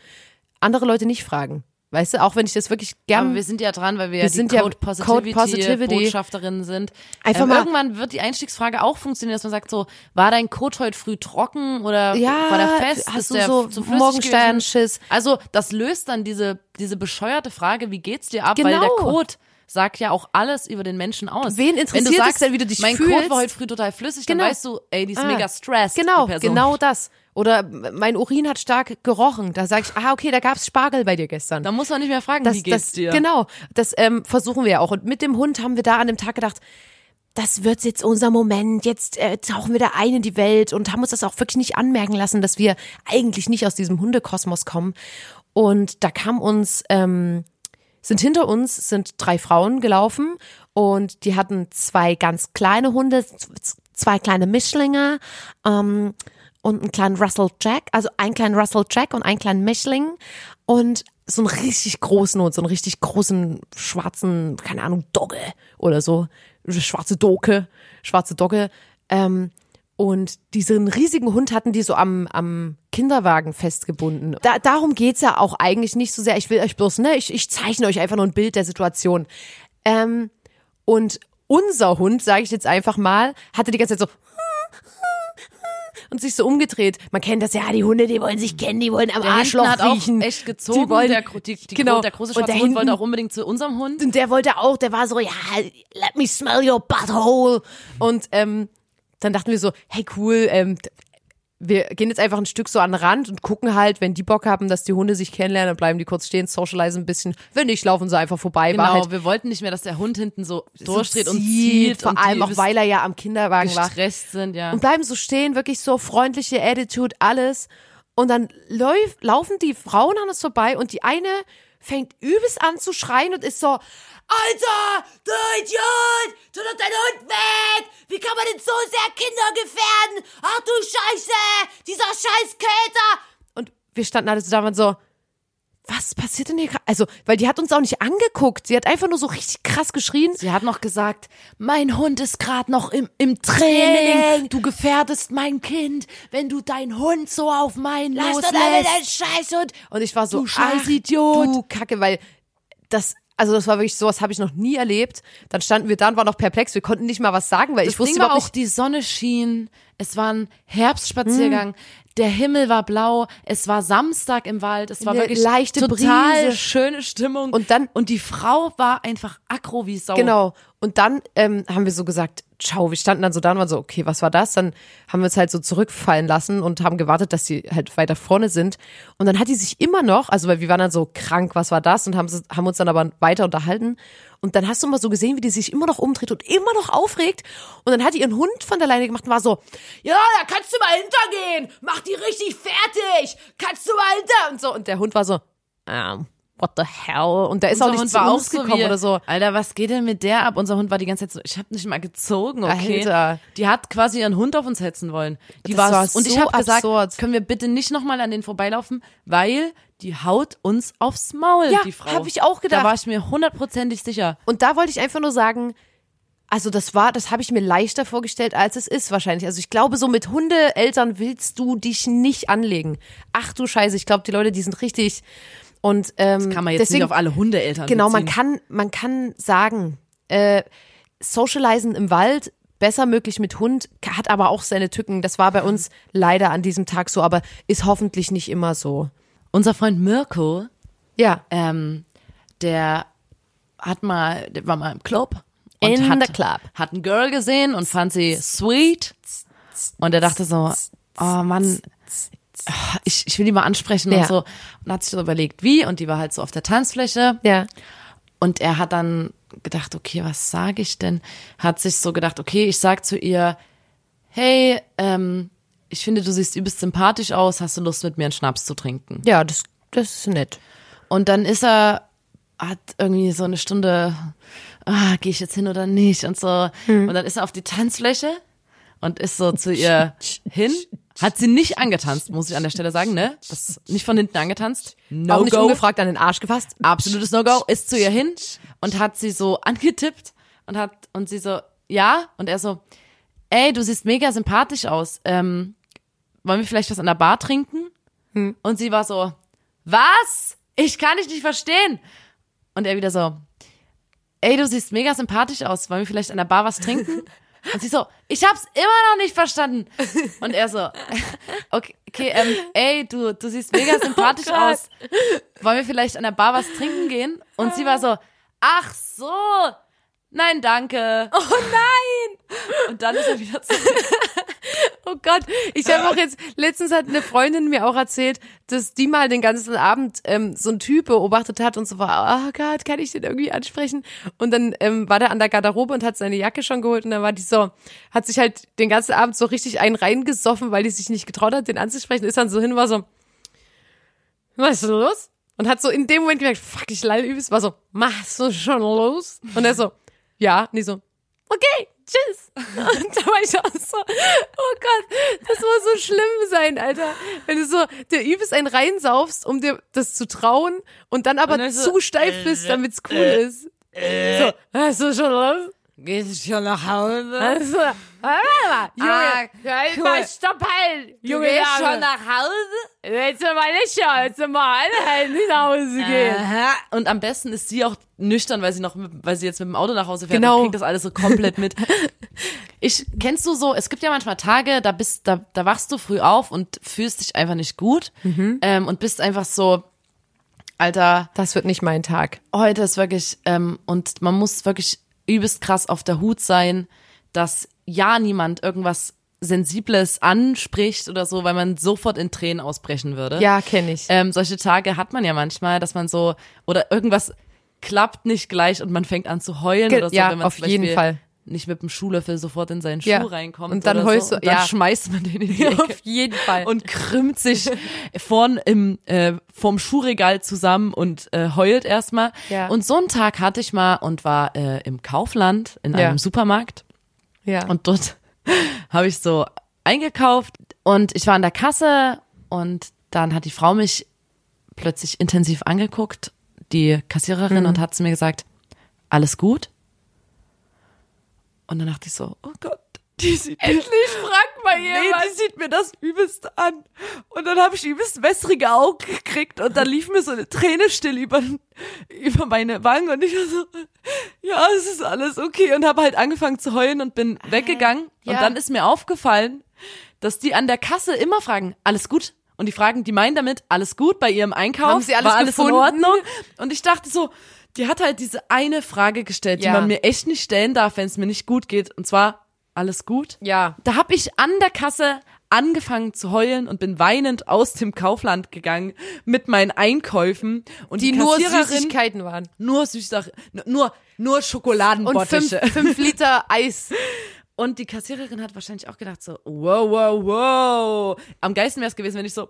[0.61, 1.64] andere Leute nicht fragen.
[1.90, 3.27] Weißt du, auch wenn ich das wirklich gern.
[3.27, 5.94] Aber wir sind ja dran, weil wir, Wir ja sind ja Code Code Positivity, Positivity.
[5.96, 6.90] Botschafterinnen sind.
[7.22, 10.48] Einfach ähm, mal- irgendwann wird die Einstiegsfrage auch funktionieren, dass man sagt so, war dein
[10.48, 13.12] Code heute früh trocken oder Ja, war der fest?
[13.12, 15.01] hast du so zu Morgensternschiss?
[15.11, 18.57] Also das löst dann diese, diese bescheuerte Frage, wie geht's dir ab?
[18.59, 18.81] Weil Genau.
[18.81, 19.35] der Code
[19.72, 21.56] sagt ja auch alles über den Menschen aus.
[21.56, 23.12] Wen Wenn interessiert du es sagst, denn, wie du dich mein fühlst?
[23.12, 24.44] Code war heute früh total flüssig, Genau.
[24.44, 25.96] dann weißt du, ey, die ist Ah, mega stressed.
[25.96, 27.11] Genau, genau das.
[27.35, 29.54] Oder mein Urin hat stark gerochen.
[29.54, 31.62] Da sage ich, ah, okay, da gab's Spargel bei dir gestern.
[31.62, 33.11] Da muss man nicht mehr fragen, das, wie geht's das, dir?
[33.11, 34.90] Genau, das ähm, versuchen wir ja auch.
[34.90, 36.61] Und mit dem Hund haben wir da an dem Tag gedacht,
[37.35, 40.92] das wird jetzt unser Moment, jetzt äh, tauchen wir da ein in die Welt und
[40.92, 44.66] haben uns das auch wirklich nicht anmerken lassen, dass wir eigentlich nicht aus diesem Hundekosmos
[44.66, 44.92] kommen.
[45.54, 47.44] Und da kam uns, ähm,
[48.03, 50.37] sind hinter uns sind drei Frauen gelaufen
[50.75, 53.25] und die hatten zwei ganz kleine Hunde,
[53.93, 55.21] zwei kleine Mischlinge
[55.65, 56.15] ähm,
[56.62, 60.11] und einen kleinen Russell Jack, also einen kleinen Russell Jack und einen kleinen Mischling
[60.67, 65.38] und so einen richtig großen Hund, so einen richtig großen schwarzen, keine Ahnung, Dogge
[65.79, 66.27] oder so,
[66.69, 67.69] schwarze Doke,
[68.03, 68.71] schwarze Dogge.
[69.09, 69.51] Ähm,
[69.96, 74.37] und diesen riesigen Hund hatten die so am, am Kinderwagen festgebunden.
[74.42, 76.37] Da, darum geht's ja auch eigentlich nicht so sehr.
[76.37, 79.26] Ich will euch bloß, ne, ich, ich zeichne euch einfach nur ein Bild der Situation.
[79.85, 80.31] Ähm,
[80.85, 84.14] und unser Hund, sage ich jetzt einfach mal, hatte die ganze Zeit so
[86.11, 86.98] und sich so umgedreht.
[87.11, 89.66] Man kennt das ja, die Hunde, die wollen sich kennen, die wollen am Der Arschloch
[89.66, 90.20] hat riechen.
[90.20, 90.83] auch echt gezogen.
[90.85, 92.00] Die wollen, der, die, die, genau.
[92.02, 94.02] der große Und schwarze der Hund wollte hinten- auch unbedingt zu unserem Hund.
[94.02, 95.31] und der wollte auch, der war so, ja,
[95.94, 97.62] let me smell your butthole.
[97.98, 98.68] Und ähm,
[99.24, 100.76] dann dachten wir so, hey cool, ähm,
[101.64, 104.24] wir gehen jetzt einfach ein Stück so an den Rand und gucken halt, wenn die
[104.24, 107.37] Bock haben, dass die Hunde sich kennenlernen, dann bleiben die kurz stehen, socialisen ein bisschen.
[107.54, 108.76] Wenn nicht, laufen sie einfach vorbei.
[108.76, 111.37] War Genau, halt wir wollten nicht mehr, dass der Hund hinten so so durchdreht und
[111.37, 112.02] zieht.
[112.02, 113.87] vor und allem auch, weil er ja am Kinderwagen war.
[113.87, 114.72] gestresst sind, ja.
[114.72, 117.68] und bleiben so stehen, wirklich so freundliche Attitude, alles.
[118.16, 121.28] Und dann läuf, laufen die Frauen an uns vorbei und die eine
[121.78, 123.78] fängt übelst an zu schreien und ist so,
[124.40, 127.87] Alter, du Idiot, tu doch deinen Hund weg!
[128.09, 130.25] Wie kann man denn so sehr Kinder gefährden?
[130.42, 133.21] Ach du Scheiße, dieser scheiß Köter!
[133.55, 134.97] Und wir standen alle da und so,
[135.88, 136.85] was passiert denn hier gerade?
[136.87, 138.68] Also, weil die hat uns auch nicht angeguckt.
[138.68, 140.33] Sie hat einfach nur so richtig krass geschrien.
[140.37, 144.21] Sie hat noch gesagt, mein Hund ist gerade noch im, im Training.
[144.21, 144.49] Training.
[144.49, 148.55] Du gefährdest mein Kind, wenn du deinen Hund so auf meinen Lass loslässt.
[148.55, 149.73] doch damit deinen Scheißhund.
[149.90, 151.47] Und ich war so, Du scheiß ach, Idiot.
[151.49, 152.21] Du Kacke, weil
[152.88, 155.23] das, also das war wirklich sowas habe ich noch nie erlebt.
[155.49, 156.75] Dann standen wir da und waren noch perplex.
[156.75, 158.55] Wir konnten nicht mal was sagen, weil Das ich wusste Ding war überhaupt auch, nicht.
[158.55, 161.75] die Sonne schien, es war ein Herbstspaziergang,
[162.18, 166.45] der Himmel war blau, es war Samstag im Wald, es war Eine wirklich leichte total
[166.45, 166.57] Brise.
[166.57, 167.53] schöne Stimmung.
[167.53, 170.14] Und dann- und die Frau war einfach aggro wie Sau.
[170.14, 170.53] Genau.
[170.81, 173.68] Und dann ähm, haben wir so gesagt, ciao, wir standen dann so da und waren
[173.68, 174.53] so, okay, was war das?
[174.53, 174.72] Dann
[175.09, 178.48] haben wir uns halt so zurückfallen lassen und haben gewartet, dass die halt weiter vorne
[178.48, 178.77] sind.
[179.18, 181.70] Und dann hat die sich immer noch, also weil wir waren dann so krank, was
[181.70, 182.07] war das?
[182.07, 183.96] Und haben, sie- haben uns dann aber weiter unterhalten.
[184.40, 186.72] Und dann hast du mal so gesehen, wie die sich immer noch umdreht und immer
[186.75, 187.42] noch aufregt.
[187.85, 189.59] Und dann hat die ihren Hund von der Leine gemacht und war so,
[190.03, 191.79] ja, da kannst du mal hintergehen.
[191.81, 193.37] Mach die richtig fertig.
[193.59, 194.53] Kannst du mal hinter.
[194.53, 194.75] Und so.
[194.75, 195.40] Und der Hund war so,
[195.87, 196.27] ähm,
[196.62, 197.46] what the hell?
[197.51, 199.18] Und der ist Unser auch nicht Hund zu uns so gekommen wie, oder so.
[199.27, 200.57] Alter, was geht denn mit der ab?
[200.57, 203.01] Unser Hund war die ganze Zeit so, ich habe nicht mal gezogen, okay?
[203.01, 203.38] Alter.
[203.57, 205.38] Die hat quasi ihren Hund auf uns hetzen wollen.
[205.66, 208.31] Die Das war, war und ich so habe gesagt, können wir bitte nicht nochmal an
[208.31, 212.12] den vorbeilaufen, weil die haut uns aufs Maul, Ja, die Frau.
[212.12, 212.81] hab ich auch gedacht.
[212.81, 214.38] Da war ich mir hundertprozentig sicher.
[214.46, 215.75] Und da wollte ich einfach nur sagen,
[216.53, 219.46] also das war, das habe ich mir leichter vorgestellt, als es ist wahrscheinlich.
[219.46, 222.98] Also ich glaube, so mit Hundeeltern willst du dich nicht anlegen.
[223.33, 225.22] Ach du Scheiße, ich glaube, die Leute, die sind richtig.
[225.83, 228.35] Und ähm, Kann man jetzt deswegen, nicht auf alle Hundeeltern Genau, man beziehen.
[228.35, 230.62] kann, man kann sagen, äh,
[231.21, 235.23] Socializen im Wald besser möglich mit Hund, hat aber auch seine Tücken.
[235.23, 239.11] Das war bei uns leider an diesem Tag so, aber ist hoffentlich nicht immer so.
[239.51, 240.66] Unser Freund Mirko,
[241.16, 241.45] Ja.
[241.51, 242.05] ähm,
[242.61, 243.07] der
[243.79, 245.42] hat mal, der war mal im Club.
[245.81, 246.61] Und In hat, the club.
[246.75, 249.14] Hat ein Girl gesehen und fand sie sweet.
[249.99, 250.73] Und er dachte so,
[251.21, 251.81] oh Mann,
[253.05, 254.21] ich, ich will die mal ansprechen Ja.
[254.21, 254.45] und so.
[254.85, 255.85] Und hat sich so überlegt, wie.
[255.87, 257.38] Und die war halt so auf der Tanzfläche.
[257.43, 257.67] Ja.
[258.38, 259.31] Und er hat dann
[259.62, 261.21] gedacht, okay, was sage ich denn?
[261.59, 263.57] Hat sich so gedacht, okay, ich sag zu ihr,
[264.29, 265.51] hey, ähm,
[265.88, 268.75] ich finde, du siehst übelst sympathisch aus, hast du Lust mit mir einen Schnaps zu
[268.75, 269.21] trinken?
[269.27, 270.59] Ja, das, das ist nett.
[271.09, 272.09] Und dann ist er,
[272.59, 274.17] hat irgendwie so eine Stunde,
[274.87, 276.71] ah, gehe ich jetzt hin oder nicht und so.
[276.87, 277.09] Hm.
[277.09, 278.31] Und dann ist er auf die Tanzfläche
[279.03, 280.15] und ist so zu ihr
[280.51, 280.73] hin.
[281.20, 283.37] Hat sie nicht angetanzt, muss ich an der Stelle sagen, ne?
[283.48, 284.96] Das ist nicht von hinten angetanzt.
[285.11, 285.62] No auch nicht go.
[285.62, 286.75] ungefragt an den Arsch gefasst.
[286.83, 287.64] Absolutes No-Go.
[287.66, 288.35] Ist zu ihr hin
[288.81, 290.33] und hat sie so angetippt
[290.66, 292.29] und hat, und sie so, ja.
[292.38, 292.81] Und er so,
[293.51, 295.20] ey, du siehst mega sympathisch aus.
[295.25, 295.75] Ähm,
[296.44, 297.90] wollen wir vielleicht was an der Bar trinken?
[298.62, 299.33] Und sie war so,
[299.85, 300.57] was?
[300.77, 302.01] Ich kann dich nicht verstehen.
[302.75, 303.37] Und er wieder so,
[304.40, 305.90] ey, du siehst mega sympathisch aus.
[305.90, 307.22] Wollen wir vielleicht an der Bar was trinken?
[307.72, 309.88] Und sie so, ich hab's immer noch nicht verstanden.
[310.40, 310.88] Und er so,
[311.70, 314.88] okay, okay ähm, ey, du, du siehst mega sympathisch Oh aus.
[315.61, 317.42] Wollen wir vielleicht an der Bar was trinken gehen?
[317.57, 318.16] Und sie war so,
[318.61, 319.31] ach so,
[320.31, 321.31] nein, danke.
[321.33, 322.38] Oh nein!
[322.88, 323.81] Und dann ist er wieder zurück.
[325.07, 325.43] Oh Gott,
[325.75, 328.38] ich habe auch jetzt, letztens hat eine Freundin mir auch erzählt,
[328.69, 332.47] dass die mal den ganzen Abend ähm, so einen Typ beobachtet hat und so war,
[332.47, 334.05] oh Gott, kann ich den irgendwie ansprechen?
[334.38, 337.11] Und dann ähm, war der an der Garderobe und hat seine Jacke schon geholt und
[337.11, 337.71] dann war die so,
[338.12, 341.53] hat sich halt den ganzen Abend so richtig einen reingesoffen, weil die sich nicht getraut
[341.53, 343.05] hat, den anzusprechen, ist dann so hin, war so,
[344.57, 345.31] was ist los?
[345.59, 348.53] Und hat so in dem Moment gemerkt, fuck, ich lall übelst, war so, machst du
[348.53, 349.41] schon los?
[349.55, 349.93] Und er so,
[350.38, 351.01] ja, und die so,
[351.49, 352.53] okay, tschüss.
[352.57, 357.14] Und da war ich auch so, oh Gott, das muss so schlimm sein, Alter.
[357.46, 361.59] Wenn du so der übelst einen reinsaufst, um dir das zu trauen und dann aber
[361.59, 363.68] dann so, zu steif bist, damit's cool ist.
[363.94, 365.70] So, hast du schon los?
[365.98, 367.38] Gehst du schon nach Hause?
[367.38, 369.50] Also, warte mal, Junge, Ah, halt
[369.98, 370.02] cool.
[370.02, 371.48] mal, stopp halt, Junge,
[371.81, 371.98] Dame.
[372.00, 373.12] nach Hause?
[373.14, 376.35] Jetzt mal nicht schon, jetzt mal anhalten, nicht nach Hause gehen.
[376.37, 376.70] Aha.
[376.92, 379.76] Und am besten ist sie auch nüchtern, weil sie noch, weil sie jetzt mit dem
[379.76, 380.57] Auto nach Hause fährt Genau.
[380.57, 381.74] und kriegt das alles so komplett mit.
[382.85, 385.98] Ich kennst du so, es gibt ja manchmal Tage, da bist, da, da wachst du
[385.98, 389.85] früh auf und fühlst dich einfach nicht gut ähm, und bist einfach so,
[390.78, 392.40] Alter, Das wird nicht mein Tag.
[392.52, 394.98] heute ist wirklich, ähm, und man muss wirklich
[395.37, 396.87] übelst krass auf der Hut sein,
[397.33, 403.40] dass ja niemand irgendwas Sensibles anspricht oder so, weil man sofort in Tränen ausbrechen würde.
[403.40, 404.07] Ja, kenne ich.
[404.09, 407.33] Ähm, solche Tage hat man ja manchmal, dass man so, oder irgendwas
[407.81, 410.47] klappt nicht gleich und man fängt an zu heulen Ge- oder so, ja, wenn man
[410.47, 411.18] auf jeden Fall.
[411.44, 413.22] Nicht mit dem Schuhlöffel sofort in seinen Schuh Ja.
[413.24, 413.72] reinkommt.
[413.74, 414.31] Und dann oder heulst so.
[414.31, 414.62] du- und dann ja.
[414.66, 416.66] schmeißt man den in die Ecke Auf jeden Fall.
[416.66, 417.68] und krümmt sich
[418.16, 422.33] vorn im äh, vom Schuhregal zusammen und äh, heult erstmal.
[422.48, 422.68] Ja.
[422.68, 426.09] Und so einen Tag hatte ich mal und war äh, im Kaufland in Ja.
[426.09, 426.85] einem Supermarkt
[427.44, 427.66] ja.
[427.66, 428.16] und dort
[428.90, 429.44] habe ich so
[429.85, 434.06] eingekauft und ich war an der Kasse und dann hat die Frau mich
[434.77, 436.33] plötzlich intensiv angeguckt,
[436.73, 437.67] die Kassiererin, Mhm.
[437.69, 438.44] und hat zu mir gesagt,
[439.10, 439.69] alles gut?
[441.73, 442.79] Und dann dachte ich so, oh Gott,
[443.20, 445.25] die sieht Endlich fragt mal Nee, jemand.
[445.25, 446.85] die sieht mir das übelst an.
[447.29, 450.88] Und dann habe ich übelst wässrige Augen gekriegt und dann lief mir so eine Träne
[450.90, 451.40] still über,
[452.08, 453.64] über meine Wangen und ich war so,
[454.42, 458.10] ja, es ist alles okay und habe halt angefangen zu heulen und bin weggegangen.
[458.25, 458.33] ja.
[458.35, 459.62] Und dann ist mir aufgefallen,
[460.20, 462.35] dass die an der Kasse immer fragen, alles gut?
[462.56, 464.87] Und die fragen, die meinen damit, alles gut bei ihrem Einkauf?
[464.87, 465.70] Haben sie alles War alles gefunden?
[465.75, 466.14] in Ordnung?
[466.58, 467.31] Und ich dachte so,
[467.77, 469.70] die hat halt diese eine Frage gestellt, Ja.
[469.73, 471.90] die man mir echt nicht stellen darf, wenn es mir nicht gut geht.
[471.96, 473.38] Und zwar, alles gut?
[473.40, 473.77] Ja.
[473.85, 475.20] Da habe ich an der Kasse
[475.50, 478.94] angefangen zu heulen und bin weinend aus dem Kaufland gegangen
[479.27, 482.48] mit meinen Einkäufen und Die die, nur Süßigkeiten waren.
[482.56, 483.29] nur Süßsach
[483.66, 484.40] nur nur
[485.06, 486.90] Und fünf, fünf Liter Eis.
[487.57, 491.96] Und die Kassiererin hat wahrscheinlich auch gedacht so wow wow wow am geilsten wäre es
[491.96, 492.48] gewesen wenn ich so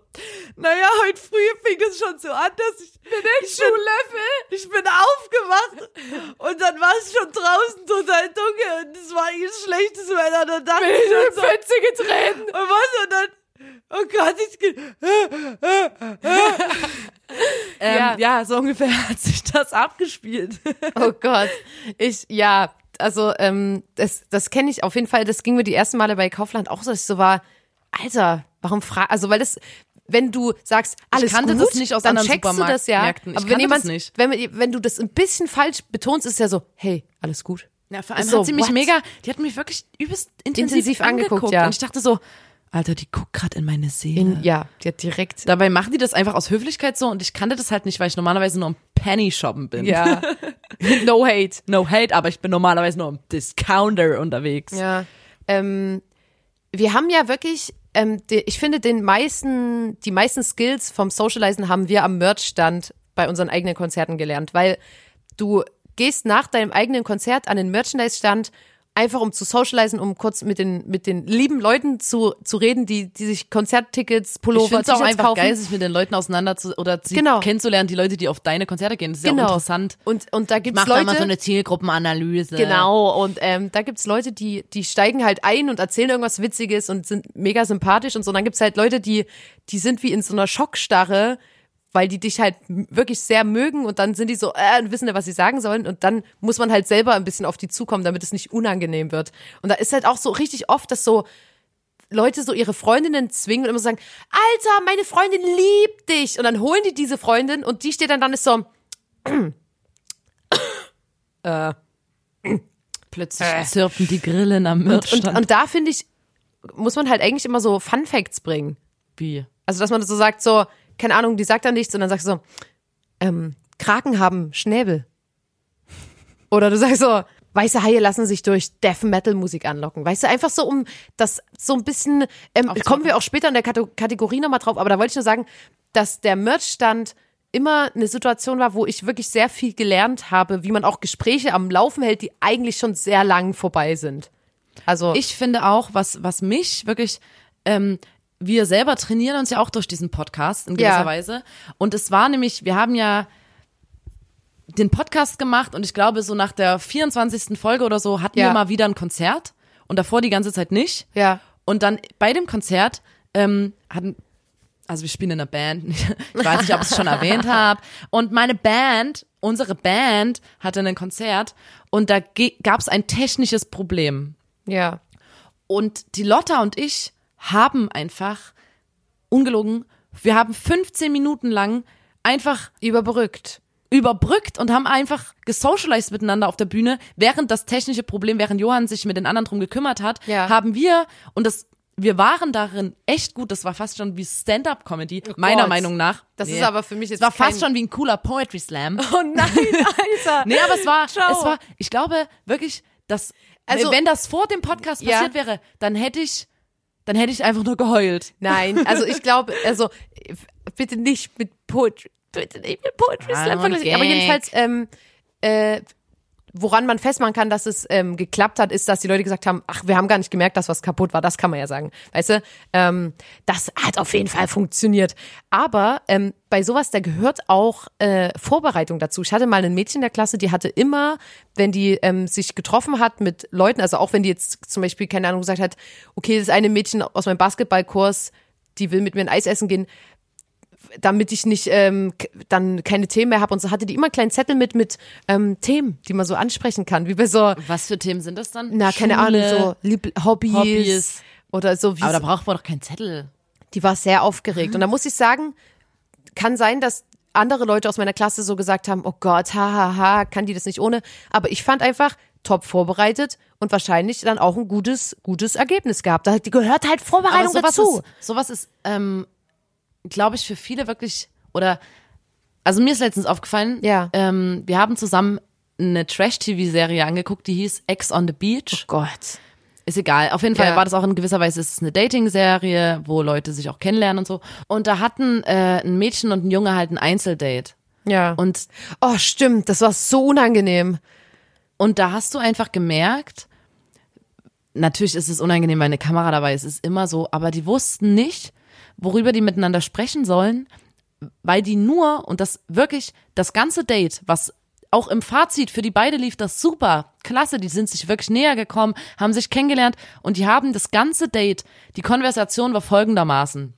[0.56, 3.10] naja heute früh fing es schon so an dass ich bin
[3.42, 4.20] ich Schuhlöffel.
[4.48, 5.90] bin, ich bin aufgewacht
[6.38, 10.64] und dann war es schon draußen total dunkel und es war eh schlechtes Wetter dann
[10.64, 12.42] dachte ich schon so Fenster getreten.
[12.42, 13.02] und was?
[13.02, 13.28] Und dann,
[13.90, 14.58] oh Gott, ich.
[17.80, 18.16] ähm, Ja.
[18.18, 18.44] ja.
[18.44, 20.60] so ungefähr hat sich das abgespielt.
[20.94, 21.48] Oh Gott.
[21.98, 25.24] Ich, ja, also, ähm, das, das kenne ich auf jeden Fall.
[25.24, 27.42] Das ging mir die ersten Male bei Kaufland auch so, dass ich so war,
[27.90, 29.58] Alter, warum frag, also, weil das,
[30.06, 33.10] wenn du sagst, alles kannte gut, das nicht aus dann checkst du das ja.
[33.10, 36.48] Ich Aber wenn jemand, wenn, wenn du das ein bisschen falsch betonst, ist es ja
[36.48, 37.68] so, hey, alles gut.
[37.90, 38.72] Ja, vor allem allem so, hat sie mich what?
[38.72, 41.52] mega, die hat mich wirklich übelst intensiv, Intensiv angeguckt, angeguckt.
[41.52, 41.66] ja.
[41.66, 42.20] Und ich dachte so,
[42.72, 44.20] Alter, die guckt gerade in meine Seele.
[44.20, 45.46] In, ja, die hat direkt.
[45.46, 48.08] Dabei machen die das einfach aus Höflichkeit so und ich kannte das halt nicht, weil
[48.08, 49.84] ich normalerweise nur im Penny shoppen bin.
[49.84, 50.22] Ja.
[51.04, 51.58] no hate.
[51.66, 54.72] No hate, aber ich bin normalerweise nur im Discounter unterwegs.
[54.72, 55.04] Ja.
[55.46, 56.00] Ähm,
[56.72, 61.68] wir haben ja wirklich, ähm, die, ich finde, den meisten, die meisten Skills vom Socializen
[61.68, 64.78] haben wir am Merchstand bei unseren eigenen Konzerten gelernt, weil
[65.36, 65.62] du
[65.96, 68.50] gehst nach deinem eigenen Konzert an den Merchandise-Stand,
[68.94, 72.84] einfach um zu socialisen, um kurz mit den, mit den lieben Leuten zu, zu reden,
[72.84, 75.36] die, die sich Konzerttickets, Ich Pullover, finde es auch einfach kaufen.
[75.40, 77.40] geil, sich mit den Leuten auseinander zu, oder sie Genau.
[77.40, 79.12] kennenzulernen, die Leute, die auf deine Konzerte gehen.
[79.12, 79.44] Das ist ja genau.
[79.44, 79.96] auch interessant.
[80.04, 81.06] Und, und da gibt's Mach da Leute.
[81.06, 82.56] mal so eine Zielgruppenanalyse.
[82.56, 86.90] Genau, und ähm, da gibt's Leute, die, die steigen halt ein und erzählen irgendwas Witziges
[86.90, 88.30] und sind mega sympathisch und so.
[88.30, 89.24] Und dann gibt's halt Leute, die,
[89.70, 91.38] die sind wie in so einer Schockstarre,
[91.92, 95.04] weil die dich halt wirklich sehr mögen und dann sind die so, äh, und wissen
[95.04, 95.86] nicht, was sie sagen sollen.
[95.86, 99.12] Und dann muss man halt selber ein bisschen auf die zukommen, damit es nicht unangenehm
[99.12, 99.32] wird.
[99.60, 101.26] Und da ist halt auch so richtig oft, dass so
[102.08, 103.98] Leute so ihre Freundinnen zwingen und immer sagen,
[104.30, 106.38] Alter, meine Freundin liebt dich.
[106.38, 108.64] Und dann holen die diese Freundin und die steht dann dann ist so,
[113.10, 115.36] Plötzlich zirpen die Grillen am und, Merchstand.
[115.36, 116.06] und da finde ich,
[116.74, 118.78] muss man halt eigentlich immer so Fun Facts bringen.
[119.16, 119.44] Wie?
[119.66, 120.64] Also, dass man so sagt, so,
[120.98, 122.40] keine Ahnung, die sagt dann nichts und dann sagst du so,
[123.20, 125.06] ähm, Kraken haben Schnäbel.
[126.50, 127.22] Oder du sagst so,
[127.54, 130.04] weiße Haie lassen sich durch Death Metal Musik anlocken.
[130.04, 130.84] Weißt du, einfach so um
[131.16, 134.88] das so ein bisschen, ähm, kommen wir auch später in der Kategorie nochmal drauf, aber
[134.88, 135.46] da wollte ich nur sagen,
[135.92, 137.14] dass der Merchstand
[137.52, 141.52] immer eine Situation war, wo ich wirklich sehr viel gelernt habe, wie man auch Gespräche
[141.52, 144.30] am Laufen hält, die eigentlich schon sehr lang vorbei sind.
[144.86, 147.20] Also, Ich finde auch, was, was mich wirklich,
[147.66, 147.98] ähm,
[148.46, 151.04] wir selber trainieren uns ja auch durch diesen Podcast in gewisser Ja.
[151.06, 151.42] Weise.
[151.78, 153.26] Und es war nämlich, wir haben ja
[154.78, 157.58] den Podcast gemacht und ich glaube, so nach der 24.
[157.58, 158.46] Folge oder so hatten Ja.
[158.48, 159.52] wir mal wieder ein Konzert
[159.86, 161.06] und davor die ganze Zeit nicht.
[161.14, 161.40] ja.
[161.64, 163.02] Und dann bei dem Konzert
[163.34, 164.16] ähm, hatten,
[164.88, 165.84] also wir spielen in einer Band,
[166.34, 167.80] ich weiß nicht, ob ich es schon erwähnt habe.
[168.10, 171.54] Und meine Band, unsere Band hatte ein Konzert
[171.90, 172.18] und da
[172.64, 174.34] gab es ein technisches Problem.
[174.66, 174.98] Ja.
[175.68, 177.12] Und die Lotta und ich
[177.42, 178.52] haben einfach,
[179.28, 179.84] ungelogen,
[180.22, 181.84] wir haben 15 Minuten lang
[182.22, 183.60] einfach Überbrückt.
[183.90, 188.86] überbrückt und haben einfach gesocialized miteinander auf der Bühne, während das technische Problem, während Johann
[188.88, 190.48] sich mit den anderen drum gekümmert hat, Ja.
[190.48, 191.66] haben wir, und das,
[191.96, 195.68] wir waren darin echt gut, das war fast schon wie Stand-up-Comedy, meiner Gott.
[195.68, 196.24] Meinung nach.
[196.36, 198.98] Das ist aber für mich jetzt Es war fast schon wie ein cooler Poetry Slam.
[199.12, 200.44] Oh nein, Alter.
[200.46, 201.32] Nee, aber es war, Ciao.
[201.32, 203.34] es war, ich glaube wirklich, dass,
[203.66, 205.12] Also- wenn das vor dem Podcast Ja.
[205.18, 206.46] passiert wäre, dann hätte ich,
[207.04, 208.34] dann hätte ich einfach nur geheult.
[208.40, 209.88] Nein, also ich glaube, also
[210.76, 213.94] bitte nicht mit Poetry, bitte nicht mit Poetry Ah, Slam vergleichen.
[213.94, 214.88] Aber jedenfalls, ähm,
[215.40, 215.80] äh,
[216.52, 219.62] woran man festmachen kann, dass es ähm, geklappt hat, ist, dass die Leute gesagt haben,
[219.66, 221.20] ach, wir haben gar nicht gemerkt, dass was kaputt war.
[221.20, 221.90] Das kann man ja sagen.
[222.12, 222.42] Weißt du,
[222.72, 223.14] ähm,
[223.46, 225.14] das hat auf jeden Fall funktioniert.
[225.50, 229.22] Aber ähm, bei sowas, da gehört auch äh, Vorbereitung dazu.
[229.22, 231.16] Ich hatte mal ein Mädchen in der Klasse, die hatte immer,
[231.56, 235.06] wenn die ähm, sich getroffen hat mit Leuten, also auch wenn die jetzt zum Beispiel,
[235.06, 235.76] keine Ahnung, gesagt hat,
[236.16, 238.32] okay, das eine Mädchen aus meinem Basketballkurs,
[238.78, 239.86] die will mit mir ein Eis essen gehen,
[241.00, 242.12] damit ich nicht ähm,
[242.48, 244.98] dann keine Themen mehr habe und so hatte die immer einen kleinen Zettel mit mit
[245.28, 248.50] ähm, Themen, die man so ansprechen kann, wie bei so Was für Themen sind das
[248.50, 248.70] dann?
[248.72, 249.42] na keine Schule, Ahnung
[249.82, 251.22] so Lieb Hobbys, Hobbys.
[251.50, 253.28] oder so wie Aber da braucht man doch keinen Zettel.
[253.74, 255.54] die war sehr aufgeregt und da muss ich sagen,
[256.34, 257.04] kann sein, dass
[257.34, 260.54] andere Leute aus meiner Klasse so gesagt haben, oh Gott, hahaha, ha, ha, kann die
[260.54, 265.16] das nicht ohne, aber ich fand einfach top vorbereitet und wahrscheinlich dann auch ein gutes
[265.22, 266.26] gutes Ergebnis gehabt.
[266.26, 267.98] Da gehört halt Vorbereitung sowas dazu.
[267.98, 269.26] Ist, sowas ist, ähm,
[270.08, 271.78] glaube ich, für viele wirklich, oder,
[272.64, 274.08] also mir ist letztens aufgefallen, Ja.
[274.12, 275.40] ähm, wir haben zusammen
[275.78, 278.84] eine Trash-TV-Serie angeguckt, die hieß Ex on the Beach.
[278.86, 279.38] Gott.
[279.84, 280.30] Ist egal.
[280.30, 280.76] Auf jeden Fall Ja.
[280.76, 284.18] war das auch in gewisser Weise ist es eine Dating-Serie, wo Leute sich auch kennenlernen
[284.18, 284.40] und so.
[284.68, 287.72] Und da hatten äh, ein Mädchen und ein Junge halt ein Einzeldate.
[288.04, 288.32] Ja.
[288.34, 288.68] Und,
[289.00, 290.98] oh, stimmt, das war so unangenehm.
[291.78, 293.48] und da hast du einfach gemerkt,
[294.74, 298.14] natürlich ist es unangenehm, weil eine Kamera dabei ist, ist immer so, aber die wussten
[298.14, 298.52] nicht,
[298.96, 300.68] worüber die miteinander sprechen sollen,
[301.42, 304.52] weil die nur, und das wirklich, das ganze Date, was
[304.90, 308.56] auch im Fazit für die beide lief das super, klasse, die sind sich wirklich näher
[308.56, 311.64] gekommen, haben sich kennengelernt und die haben das ganze Date,
[311.96, 313.74] die Konversation war folgendermaßen.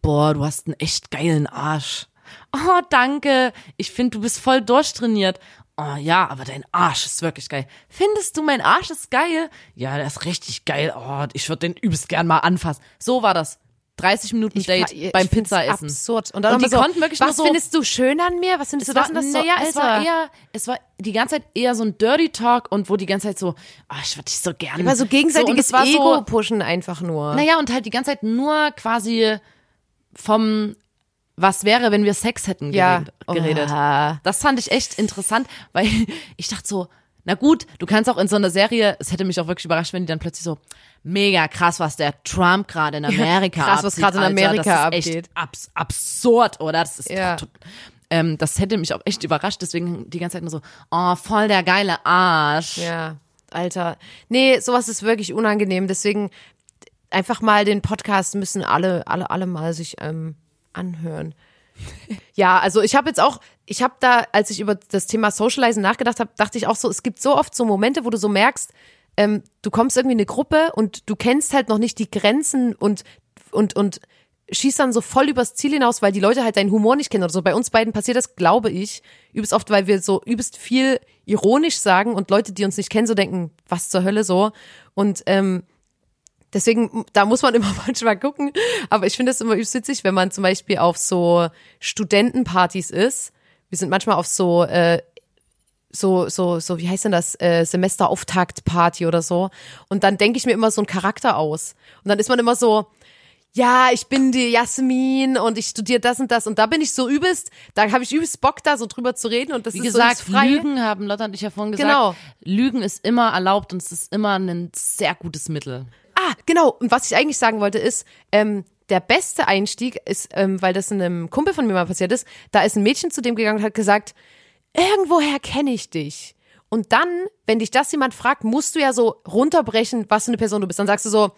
[0.00, 2.06] Boah, du hast einen echt geilen Arsch.
[2.54, 3.52] Oh, danke.
[3.76, 5.40] Ich finde, du bist voll durchtrainiert.
[5.76, 7.66] Oh ja, aber dein Arsch ist wirklich geil.
[7.88, 9.50] Findest du, mein Arsch ist geil?
[9.74, 10.92] Ja, der ist richtig geil.
[10.96, 12.82] Oh, ich würde den übelst gern mal anfassen.
[12.98, 13.58] So war das.
[13.98, 15.88] 30 Minuten Date Ich- beim ich find's Pizzaessen.
[15.88, 16.30] Absurd.
[16.34, 18.58] Und dann Und die so, konnten wirklich was so- findest du schön an mir?
[18.58, 19.68] Was findest Es du das und das naja, so?
[19.68, 22.96] es war eher, es war die ganze Zeit eher so ein Dirty Talk und wo
[22.96, 23.54] die ganze Zeit so,
[23.88, 24.82] ah, ich würde dich so gerne.
[24.82, 27.34] aber so gegenseitiges es war Ego So, pushen einfach nur.
[27.34, 29.36] naja, und halt die ganze Zeit nur quasi
[30.14, 30.74] vom,
[31.36, 32.98] was wäre, wenn wir Sex hätten ja.
[32.98, 33.14] geredet.
[33.28, 33.70] geredet.
[33.70, 34.20] Oha.
[34.24, 35.86] Das fand ich echt interessant, weil
[36.36, 36.88] ich dachte so,
[37.24, 39.92] na gut, du kannst auch in so einer Serie, es hätte mich auch wirklich überrascht,
[39.92, 40.56] wenn die dann plötzlich so,
[41.02, 44.90] mega krass, was der Trump gerade in Amerika krass, was abzieht, gerade in Alter, Amerika
[44.90, 45.30] das ist abgeht.
[45.34, 46.80] abs absurd, oder?
[46.80, 47.36] Das ist Ja.
[48.10, 51.48] ähm, das hätte mich auch echt überrascht, deswegen die ganze Zeit nur so, oh, voll
[51.48, 52.78] der geile Arsch.
[52.78, 53.16] Ja,
[53.50, 53.96] Alter.
[54.28, 55.88] Nee, sowas ist wirklich unangenehm.
[55.88, 56.30] Deswegen
[57.10, 60.34] einfach mal den Podcast müssen alle, alle, alle mal sich ähm,
[60.72, 61.34] anhören.
[62.34, 65.82] Ja, also ich habe jetzt auch, ich habe da, als ich über das Thema Socializen
[65.82, 68.28] nachgedacht habe, dachte ich auch so, es gibt so oft so Momente, wo du so
[68.28, 68.72] merkst,
[69.18, 72.76] ähm, du kommst irgendwie in eine Gruppe und du kennst halt noch nicht die Grenzen
[72.76, 73.02] und
[73.50, 74.00] und und
[74.50, 77.24] schießt dann so voll übers Ziel hinaus, weil die Leute halt deinen Humor nicht kennen
[77.24, 77.42] oder so.
[77.42, 79.02] Bei uns beiden passiert das, glaube ich,
[79.32, 83.08] übelst oft, weil wir so übelst viel ironisch sagen und Leute, die uns nicht kennen,
[83.08, 84.52] so denken, was zur Hölle so.
[84.94, 85.64] Und ähm,
[86.52, 88.52] deswegen, da muss man immer manchmal gucken.
[88.88, 91.48] Aber ich finde es immer übelst witzig, wenn man zum Beispiel auf so
[91.80, 93.32] Studentenpartys ist.
[93.68, 95.02] Wir sind manchmal auf so äh,
[95.90, 99.50] so, so, so, wie heißt denn das, äh, Semesterauftakt-Party oder so.
[99.88, 101.74] Und dann denke ich mir immer so einen Charakter aus.
[102.04, 102.86] Und dann ist man immer so,
[103.52, 106.46] ja, ich bin die Jasmin und ich studiere das und das.
[106.46, 109.28] Und da bin ich so übelst, da habe ich übelst Bock, da so drüber zu
[109.28, 109.52] reden.
[109.52, 110.38] Und das Wie ist gesagt, so.
[110.38, 111.88] Lügen haben Lotta und ich ja vorhin gesagt.
[111.88, 112.14] Genau.
[112.44, 115.86] Lügen ist immer erlaubt und es ist immer ein sehr gutes Mittel.
[116.14, 116.70] Ah, genau.
[116.70, 120.92] Und was ich eigentlich sagen wollte ist, ähm, der beste Einstieg ist, ähm, weil das
[120.92, 123.64] einem Kumpel von mir mal passiert ist, da ist ein Mädchen zu dem gegangen und
[123.64, 124.14] hat gesagt,
[124.78, 126.34] irgendwoher kenne ich dich.
[126.68, 127.08] Und dann,
[127.46, 130.66] wenn dich das jemand fragt, musst du ja so runterbrechen, was für eine Person du
[130.66, 130.78] bist.
[130.78, 131.32] Dann sagst du so,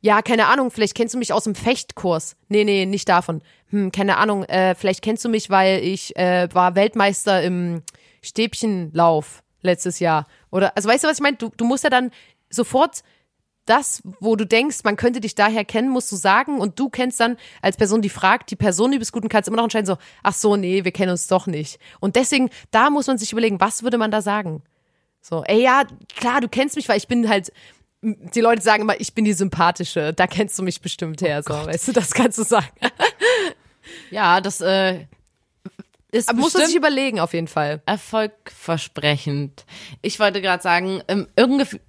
[0.00, 2.36] ja, keine Ahnung, vielleicht kennst du mich aus dem Fechtkurs.
[2.48, 3.40] Nee, nee, nicht davon.
[3.70, 7.82] Hm, keine Ahnung, äh, vielleicht kennst du mich, weil ich äh, war Weltmeister im
[8.20, 10.26] Stäbchenlauf letztes Jahr.
[10.50, 11.36] Oder, also weißt du, was ich meine?
[11.36, 12.10] Du, du musst ja dann
[12.50, 13.02] sofort
[13.64, 17.20] das, wo du denkst, man könnte dich daher kennen, musst du sagen und du kennst
[17.20, 19.98] dann als Person, die fragt, die Person übelst gut und kannst immer noch entscheiden so,
[20.22, 21.78] ach so, nee, wir kennen uns doch nicht.
[22.00, 24.62] Und deswegen, da muss man sich überlegen, was würde man da sagen?
[25.20, 25.84] So, ey, ja,
[26.16, 27.52] klar, du kennst mich, weil ich bin halt,
[28.02, 31.54] die Leute sagen immer, ich bin die Sympathische, da kennst du mich bestimmt her, so,
[31.54, 32.68] weißt du, das kannst du sagen.
[34.10, 35.06] Ja, das äh,
[36.12, 37.82] ist Aber muss man sich überlegen, auf jeden Fall.
[37.86, 39.64] erfolgversprechend.
[40.02, 41.80] Ich wollte gerade sagen, ähm, irgendwie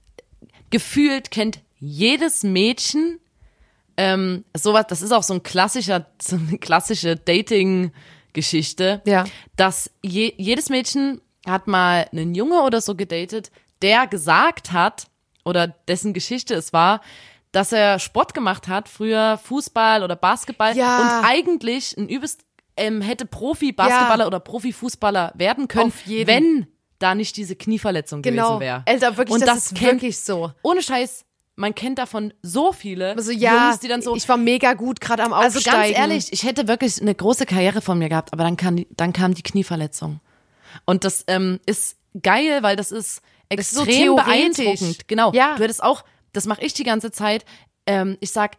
[0.73, 3.19] gefühlt kennt jedes Mädchen
[3.95, 9.25] ähm, sowas, das ist auch so ein klassischer, so eine klassische Dating-Geschichte, Ja.
[9.55, 13.51] dass je, jedes Mädchen hat mal einen Junge oder so gedatet,
[13.81, 15.07] der gesagt hat,
[15.45, 17.01] oder dessen Geschichte es war,
[17.51, 21.01] dass er Sport gemacht hat, früher Fußball oder Basketball Ja.
[21.19, 22.41] und eigentlich ein übelst
[22.75, 24.27] ähm, hätte Profi-Basketballer Ja.
[24.27, 26.65] oder Profifußballer werden können, wenn
[27.03, 28.57] da nicht diese Knieverletzung Genau.
[28.57, 28.83] gewesen wäre.
[28.87, 30.51] Alter, wirklich, und das, das, ist kennt, wirklich so.
[30.63, 31.25] ohne Scheiß,
[31.55, 34.99] man kennt davon so viele Also ja, Jungs, die dann so ich war mega gut
[34.99, 35.93] gerade am also Aufsteigen.
[35.93, 38.87] ganz ehrlich, ich hätte wirklich eine große Karriere von mir gehabt, aber dann kam die,
[38.97, 40.19] dann kam die Knieverletzung.
[40.85, 44.57] Und das ähm, ist geil, weil das ist ist so extrem theoretisch.
[44.57, 45.07] beeindruckend.
[45.07, 45.31] Genau.
[45.33, 45.55] Ja.
[45.57, 47.45] Du hättest auch, das mache ich die ganze Zeit.
[47.85, 48.57] Ähm, ich sag,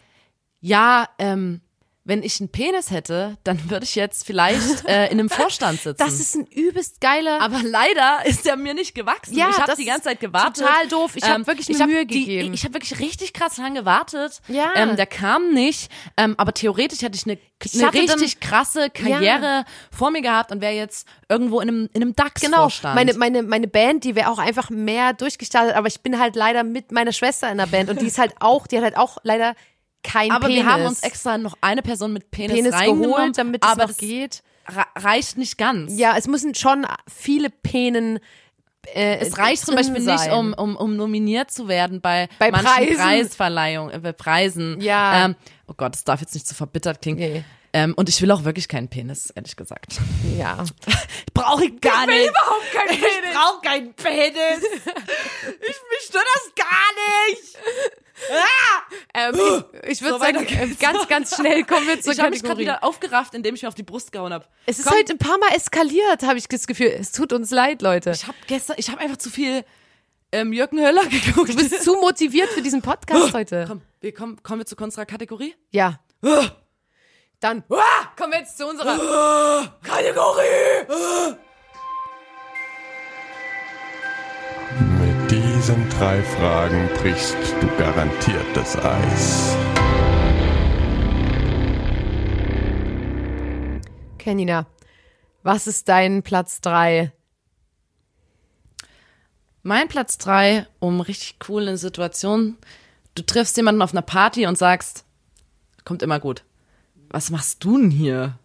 [0.60, 1.60] ja, ähm,
[2.06, 5.96] wenn ich einen Penis hätte, dann würde ich jetzt vielleicht äh, in einem Vorstand sitzen.
[5.98, 7.40] Das ist ein übelst geiler.
[7.40, 9.34] aber leider ist er mir nicht gewachsen.
[9.36, 10.58] Ja, ich habe das die ganze Zeit gewartet.
[10.60, 11.12] Ähm, total doof.
[11.16, 12.52] Ich hab wirklich mir Mühe die, gegeben.
[12.54, 14.40] Ich habe wirklich richtig krass lang gewartet.
[14.48, 14.72] Ja.
[14.76, 15.90] Ähm, der kam nicht.
[16.18, 17.38] Ähm, aber theoretisch hätte ich eine,
[17.74, 21.88] eine hatte dann- richtig krasse Karriere vor mir gehabt und wäre jetzt irgendwo in einem,
[21.94, 22.94] in einem DAX Genau, Vorstand.
[22.96, 26.64] meine, meine, meine Band, die wäre auch einfach mehr durchgestartet, aber ich bin halt leider
[26.64, 29.16] mit meiner Schwester in der Band und die ist halt auch, die hat halt auch
[29.22, 29.54] leider
[30.04, 30.62] kein aber Penis.
[30.64, 33.88] wir haben uns extra noch eine Person mit Penis, Penis geholt, damit es aber noch
[33.88, 34.42] das geht.
[34.68, 35.92] re- reicht nicht ganz.
[35.98, 38.20] Ja, es müssen schon viele Penen.
[38.94, 40.32] Äh, Es reicht zum Beispiel nicht, sein.
[40.32, 42.96] um, um, um nominiert zu werden bei, Bei manchen Preisen.
[42.98, 44.78] Preisverleihungen, äh, bei Preisen.
[44.82, 45.24] Ja.
[45.24, 45.36] Ähm,
[45.66, 47.18] oh Gott, das darf jetzt nicht zu verbittert klingen.
[47.18, 47.44] Nee.
[47.72, 49.98] Ähm, und ich will auch wirklich keinen Penis, ehrlich gesagt.
[50.38, 50.64] Ja.
[51.32, 52.28] Brauche ich gar nicht.
[52.28, 54.62] überhaupt keinen Ich brauche keinen Penis.
[54.84, 57.56] ich mich stört das gar nicht.
[59.16, 59.34] Ähm,
[59.84, 60.72] ich ich würde So, sagen, weiter geht's.
[60.72, 62.62] äh, ganz, ganz schnell kommen wir zur Ich habe mich gerade Kategorie.
[62.62, 64.44] wieder aufgerafft, indem ich mir auf die Brust gehauen habe.
[64.66, 66.88] Es ist Komm, heute ein paar Mal eskaliert, habe ich das Gefühl.
[66.98, 68.10] Es tut uns leid, Leute.
[68.10, 69.64] Ich habe gestern, ich habe einfach zu viel
[70.32, 71.50] ähm, Jürgen Höller geguckt.
[71.50, 73.66] Du bist zu motiviert für diesen Podcast heute.
[73.68, 75.54] Komm, wir kommen, kommen wir zu unserer Kategorie?
[75.70, 76.00] Ja.
[77.40, 78.96] Dann ah, kommen wir jetzt zu unserer
[79.82, 81.36] Kategorie!
[85.30, 89.56] Diesen drei Fragen brichst du garantiert das Eis.
[94.18, 94.66] Kenina.
[95.42, 97.12] Was ist dein Platz drei?
[99.62, 102.56] Mein Platz drei, um richtig coole Situation.
[103.14, 105.04] Du triffst jemanden auf einer Party und sagst,
[105.84, 106.44] kommt immer gut.
[107.10, 108.38] Was machst du denn hier?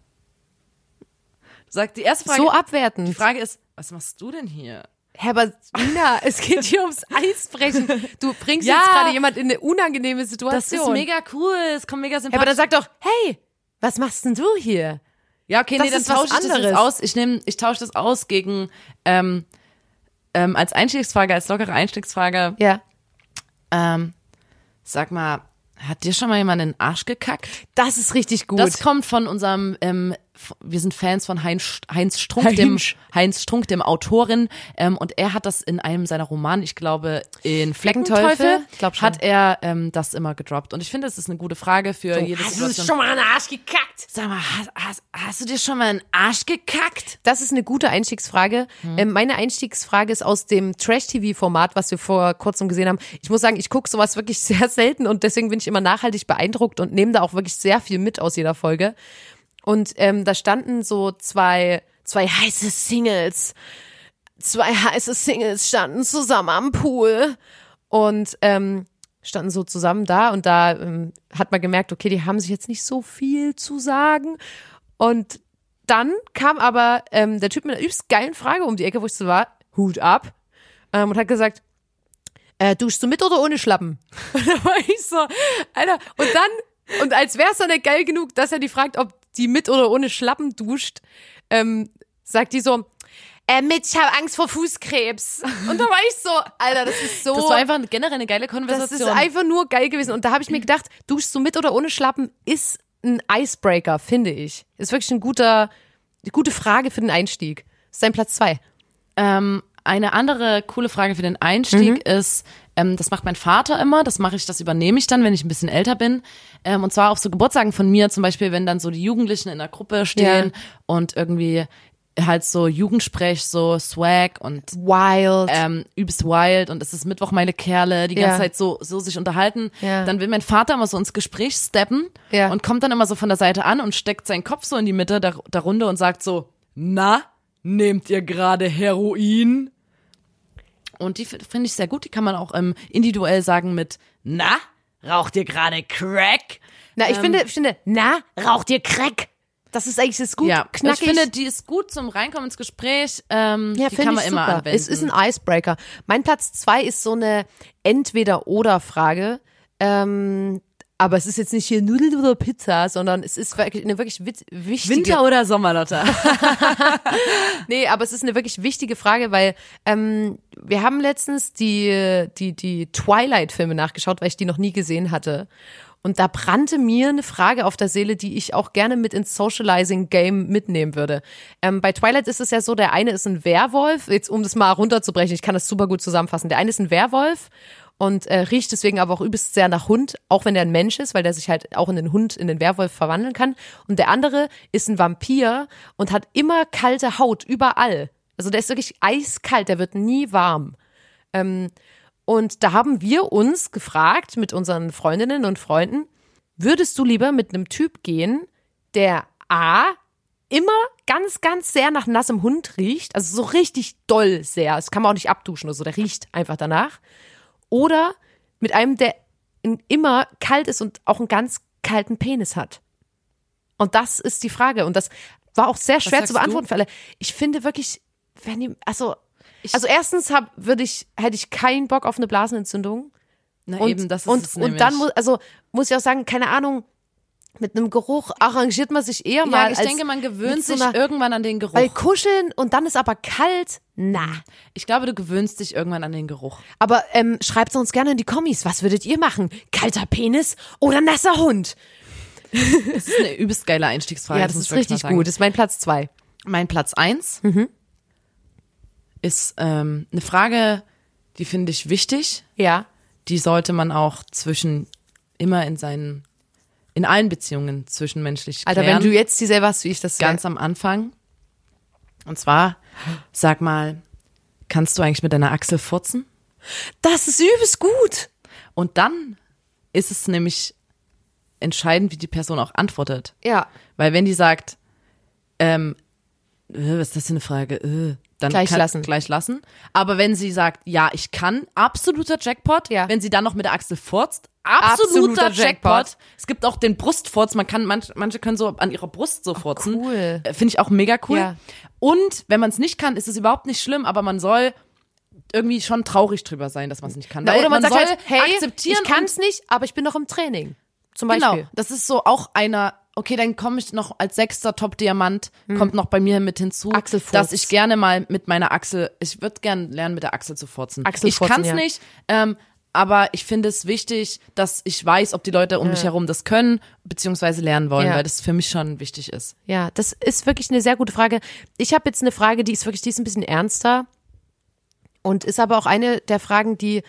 [1.68, 2.42] Sagt die erste Frage.
[2.42, 3.14] So Die abwertend.
[3.16, 4.82] Frage ist, was machst du denn hier?
[5.22, 7.86] Herr aber Nina, es geht hier ums Eisbrechen.
[8.20, 8.76] Du bringst Ja.
[8.76, 10.80] jetzt gerade jemand in eine unangenehme Das Situation.
[10.80, 11.54] ist mega cool.
[11.76, 12.38] Es kommt mega Ja, sympathisch.
[12.40, 13.38] aber dann sag doch, hey,
[13.80, 15.00] was machst denn du hier?
[15.46, 17.00] Ja, okay, Das nee, dann tausche ich das jetzt aus.
[17.00, 18.70] Ich nehme, ich tausche das aus gegen
[19.04, 19.44] ähm,
[20.32, 22.56] ähm, als Einstiegsfrage, als lockere Einstiegsfrage.
[22.58, 22.80] Ja.
[23.70, 24.14] Ähm,
[24.84, 25.42] sag mal,
[25.76, 27.48] hat dir schon mal jemand in den Arsch gekackt?
[27.74, 28.58] Das ist richtig gut.
[28.58, 30.14] Das kommt von unserem, ähm,
[30.62, 32.56] wir sind Fans von Heinz, Heinz Strunk, Heinz.
[32.56, 32.78] dem
[33.14, 37.22] Heinz Strunk, dem Autorin, ähm, und er hat das in einem seiner Romane, ich glaube
[37.42, 38.36] in Fleckenteufel?
[38.36, 39.06] Fleckenteufel, schon.
[39.06, 40.72] hat er ähm, das immer gedroppt.
[40.74, 42.98] Und ich finde, es ist eine gute Frage für jede Situation.
[42.98, 44.06] mal in den Arsch gekackt?
[44.08, 47.18] Sag mal, hast, hast, hast du dir schon mal in den Arsch gekackt?
[47.22, 48.66] Das ist eine gute Einstiegsfrage.
[48.96, 52.98] Ähm, meine Einstiegsfrage ist aus dem Trash-TV-Format, was wir vor kurzem gesehen haben.
[53.22, 56.26] Ich muss sagen, ich gucke sowas wirklich sehr selten und deswegen bin ich immer nachhaltig
[56.26, 58.94] beeindruckt und nehme da auch wirklich sehr viel mit aus jeder Folge.
[59.64, 63.54] Und ähm, da standen so zwei, zwei heiße Singles.
[64.38, 67.36] Zwei heiße Singles standen zusammen am Pool
[67.88, 68.86] und ähm,
[69.22, 72.68] standen so zusammen da und da ähm, hat man gemerkt, okay, die haben sich jetzt
[72.68, 74.38] nicht so viel zu sagen.
[74.96, 75.40] Und
[75.86, 79.06] dann kam aber ähm, der Typ mit einer übelst geilen Frage um die Ecke, wo
[79.06, 80.32] ich so war, Hut ab,
[80.92, 81.62] ähm, und hat gesagt,
[82.58, 83.98] äh, duschst du mit oder ohne Schlappen?
[84.34, 85.16] Und da war ich so,
[85.74, 89.14] Alter, und dann, und als wär's dann nicht geil genug, dass er die fragt, ob
[89.36, 91.00] die mit oder ohne Schlappen duscht,
[91.50, 91.90] ähm,
[92.22, 92.86] sagt die so,
[93.46, 95.42] äh, mit, ich habe Angst vor Fußkrebs.
[95.68, 97.34] Und da war ich so, Alter, das ist so.
[97.34, 99.00] Das war einfach generell eine geile Das Konversation.
[99.00, 100.12] ist einfach nur geil gewesen.
[100.12, 103.98] Und da habe ich mir gedacht, duschst du mit oder ohne Schlappen ist ein Icebreaker,
[103.98, 104.66] finde ich.
[104.78, 105.70] Ist wirklich ein guter,
[106.22, 107.64] eine gute Frage für den Einstieg.
[107.90, 108.60] Ist dein Platz zwei.
[109.16, 114.04] Ähm, eine andere coole Frage für den Einstieg ist, ähm, das macht mein Vater immer,
[114.04, 116.22] das mache ich, das übernehme ich dann, wenn ich ein bisschen älter bin.
[116.64, 119.48] Ähm, und zwar auf so Geburtstagen von mir, zum Beispiel, wenn dann so die Jugendlichen
[119.48, 120.52] in der Gruppe stehen
[120.86, 121.64] und irgendwie
[122.20, 125.48] halt so Jugendsprech, so Swag und Wild.
[125.54, 128.38] ähm, übelst wild und es ist Mittwoch meine Kerle, die ganze Ja.
[128.38, 129.70] Zeit so, so sich unterhalten.
[129.80, 130.04] Ja.
[130.04, 132.50] Dann will mein Vater immer so ins Gespräch steppen Ja.
[132.50, 134.86] und kommt dann immer so von der Seite an und steckt seinen Kopf so in
[134.86, 137.22] die Mitte der, der Runde und sagt so, na,
[137.62, 139.70] nehmt ihr gerade Heroin?
[140.98, 144.58] Und die finde ich sehr gut, die kann man auch ähm, individuell sagen mit, na,
[145.02, 146.60] raucht ihr gerade Crack?
[146.94, 149.28] na, ich finde, ich finde, na, raucht ihr Crack?
[149.72, 151.00] Das ist eigentlich das gut, ja, knackig.
[151.00, 153.22] ich finde, die ist gut zum Reinkommen ins Gespräch.
[153.30, 154.56] Ähm, ja, die finde kann man ich immer super.
[154.58, 154.76] anwenden.
[154.76, 155.76] Es ist ein Icebreaker.
[156.06, 157.46] Mein Platz zwei ist so eine
[157.84, 159.40] Entweder-Oder-Frage.
[159.78, 160.60] Ähm,
[161.00, 164.22] aber es ist jetzt nicht hier Nudeln oder Pizza, sondern es ist wirklich eine wirklich
[164.22, 166.04] wichtige Winter oder Sommer, Lotta?
[167.68, 169.54] Nee, aber es ist eine wirklich wichtige Frage, weil
[169.86, 175.10] ähm, wir haben letztens die, die, die Twilight-Filme nachgeschaut, weil ich die noch nie gesehen
[175.10, 175.48] hatte.
[176.02, 179.34] Und da brannte mir eine Frage auf der Seele, die ich auch gerne mit ins
[179.36, 181.22] Socializing-Game mitnehmen würde.
[181.62, 184.54] Ähm, bei Twilight ist es ja so, der eine ist ein Werwolf, jetzt um das
[184.54, 186.50] mal runterzubrechen, ich kann das super gut zusammenfassen.
[186.50, 187.48] Der eine ist ein Werwolf
[188.00, 190.98] und äh, riecht deswegen aber auch übelst sehr nach Hund, auch wenn er ein Mensch
[190.98, 193.56] ist, weil der sich halt auch in den Hund, in den Werwolf verwandeln kann.
[193.88, 198.08] Und der andere ist ein Vampir und hat immer kalte Haut überall.
[198.38, 200.76] Also der ist wirklich eiskalt, der wird nie warm.
[201.34, 201.68] Ähm,
[202.24, 206.06] und da haben wir uns gefragt mit unseren Freundinnen und Freunden,
[206.56, 208.46] würdest du lieber mit einem Typ gehen,
[208.94, 209.84] der A
[210.48, 210.72] immer
[211.06, 215.10] ganz, ganz sehr nach nassem Hund riecht, also so richtig doll sehr, das kann man
[215.10, 216.98] auch nicht abduschen oder so, der riecht einfach danach.
[217.70, 218.14] Oder
[218.58, 219.14] mit einem, der
[219.88, 222.82] immer kalt ist und auch einen ganz kalten Penis hat.
[223.78, 224.84] Und das ist die Frage.
[224.84, 225.08] Und das
[225.54, 226.38] war auch sehr schwer zu du?
[226.38, 226.86] beantworten für alle.
[227.18, 228.02] Ich finde wirklich,
[228.44, 229.16] wenn die, also,
[229.72, 233.12] also erstens hab, würde ich, hätte ich keinen Bock auf eine Blasenentzündung.
[233.66, 234.78] Na Und, eben, das ist und, es und nämlich.
[234.78, 235.38] dann muss, also
[235.72, 236.84] muss ich auch sagen, keine Ahnung,
[237.58, 239.64] mit einem Geruch arrangiert man sich eher mal.
[239.66, 241.74] ja, ich als denke, man gewöhnt so sich einer- irgendwann an den Geruch.
[241.74, 244.26] Weil kuscheln und dann ist aber kalt, na.
[244.72, 246.60] ich glaube, du gewöhnst dich irgendwann an den Geruch.
[246.78, 249.50] Aber ähm, schreibt uns gerne in die Kommis, was würdet ihr machen?
[249.72, 251.76] Kalter Penis oder nasser Hund?
[252.52, 254.40] Das ist eine übelst geile Einstiegsfrage.
[254.40, 255.26] ja, das muss ist richtig gut.
[255.26, 256.08] Das ist mein Platz zwei.
[256.44, 257.68] Mein Platz eins Mhm.
[259.22, 260.82] ist ähm, eine Frage,
[261.38, 262.44] die finde ich wichtig.
[262.56, 262.86] Ja.
[263.28, 264.86] Die sollte man auch zwischen
[265.38, 266.24] immer in seinen
[266.94, 269.02] in allen Beziehungen zwischenmenschlich Alter, klären.
[269.02, 271.12] wenn du jetzt dieselbe hast wie ich, das ganz am Anfang.
[272.26, 272.76] Und zwar,
[273.32, 274.00] sag mal,
[274.68, 276.26] kannst du eigentlich mit deiner Achsel furzen?
[277.02, 278.30] Das ist übelst gut.
[278.74, 279.36] Und dann
[279.92, 280.74] ist es nämlich
[281.60, 283.34] entscheidend, wie die Person auch antwortet.
[283.44, 283.68] Ja.
[283.96, 284.78] Weil wenn die sagt,
[285.58, 285.96] ähm,
[286.72, 287.76] äh, was ist das für eine Frage?
[287.76, 289.02] Äh, dann Gleich kann, lassen.
[289.02, 289.62] Gleich lassen.
[289.92, 292.90] Aber wenn sie sagt, ja, ich kann, absoluter Jackpot.
[292.90, 293.08] Ja.
[293.08, 295.92] Wenn sie dann noch mit der Achsel furzt, absoluter, Absoluter Jackpot.
[295.92, 296.16] Jackpot.
[296.36, 297.54] Es gibt auch den Brustfurz.
[297.54, 299.94] Man kann, manche, manche können so an ihrer Brust so furzen.
[299.96, 300.40] cool.
[300.44, 301.38] Äh, Finde ich auch mega cool.
[301.38, 301.56] Ja.
[301.98, 304.72] Und wenn man es nicht kann, ist es überhaupt nicht schlimm, aber man soll
[305.52, 307.44] irgendwie schon traurig drüber sein, dass man es nicht kann.
[307.44, 310.04] Na, oder man, sagt soll halt, hey, akzeptieren ich kann es nicht, aber ich bin
[310.04, 310.76] noch im Training.
[311.14, 311.68] Zum Genau, Beispiel.
[311.74, 316.06] das ist so auch einer, okay, dann komme ich noch als sechster Top-Diamant, kommt noch
[316.06, 317.22] bei mir mit hinzu, Hm.
[317.32, 320.66] Dass ich gerne mal mit meiner Achsel, ich würde gerne lernen, mit der Achsel zu
[320.66, 321.02] furzen.
[321.02, 321.74] ich Achselfurzen, kann es ja.
[321.74, 322.56] nicht, ähm,
[322.92, 326.42] aber ich finde es wichtig, dass ich weiß, ob die Leute um mich herum das
[326.44, 328.14] können, beziehungsweise lernen wollen, Ja.
[328.16, 329.54] weil das für mich schon wichtig ist.
[329.66, 331.38] Ja, das ist wirklich eine sehr gute Frage.
[331.76, 334.06] Ich habe jetzt eine Frage, die ist wirklich, die ist ein bisschen ernster
[335.22, 337.02] und ist aber auch eine der Fragen, die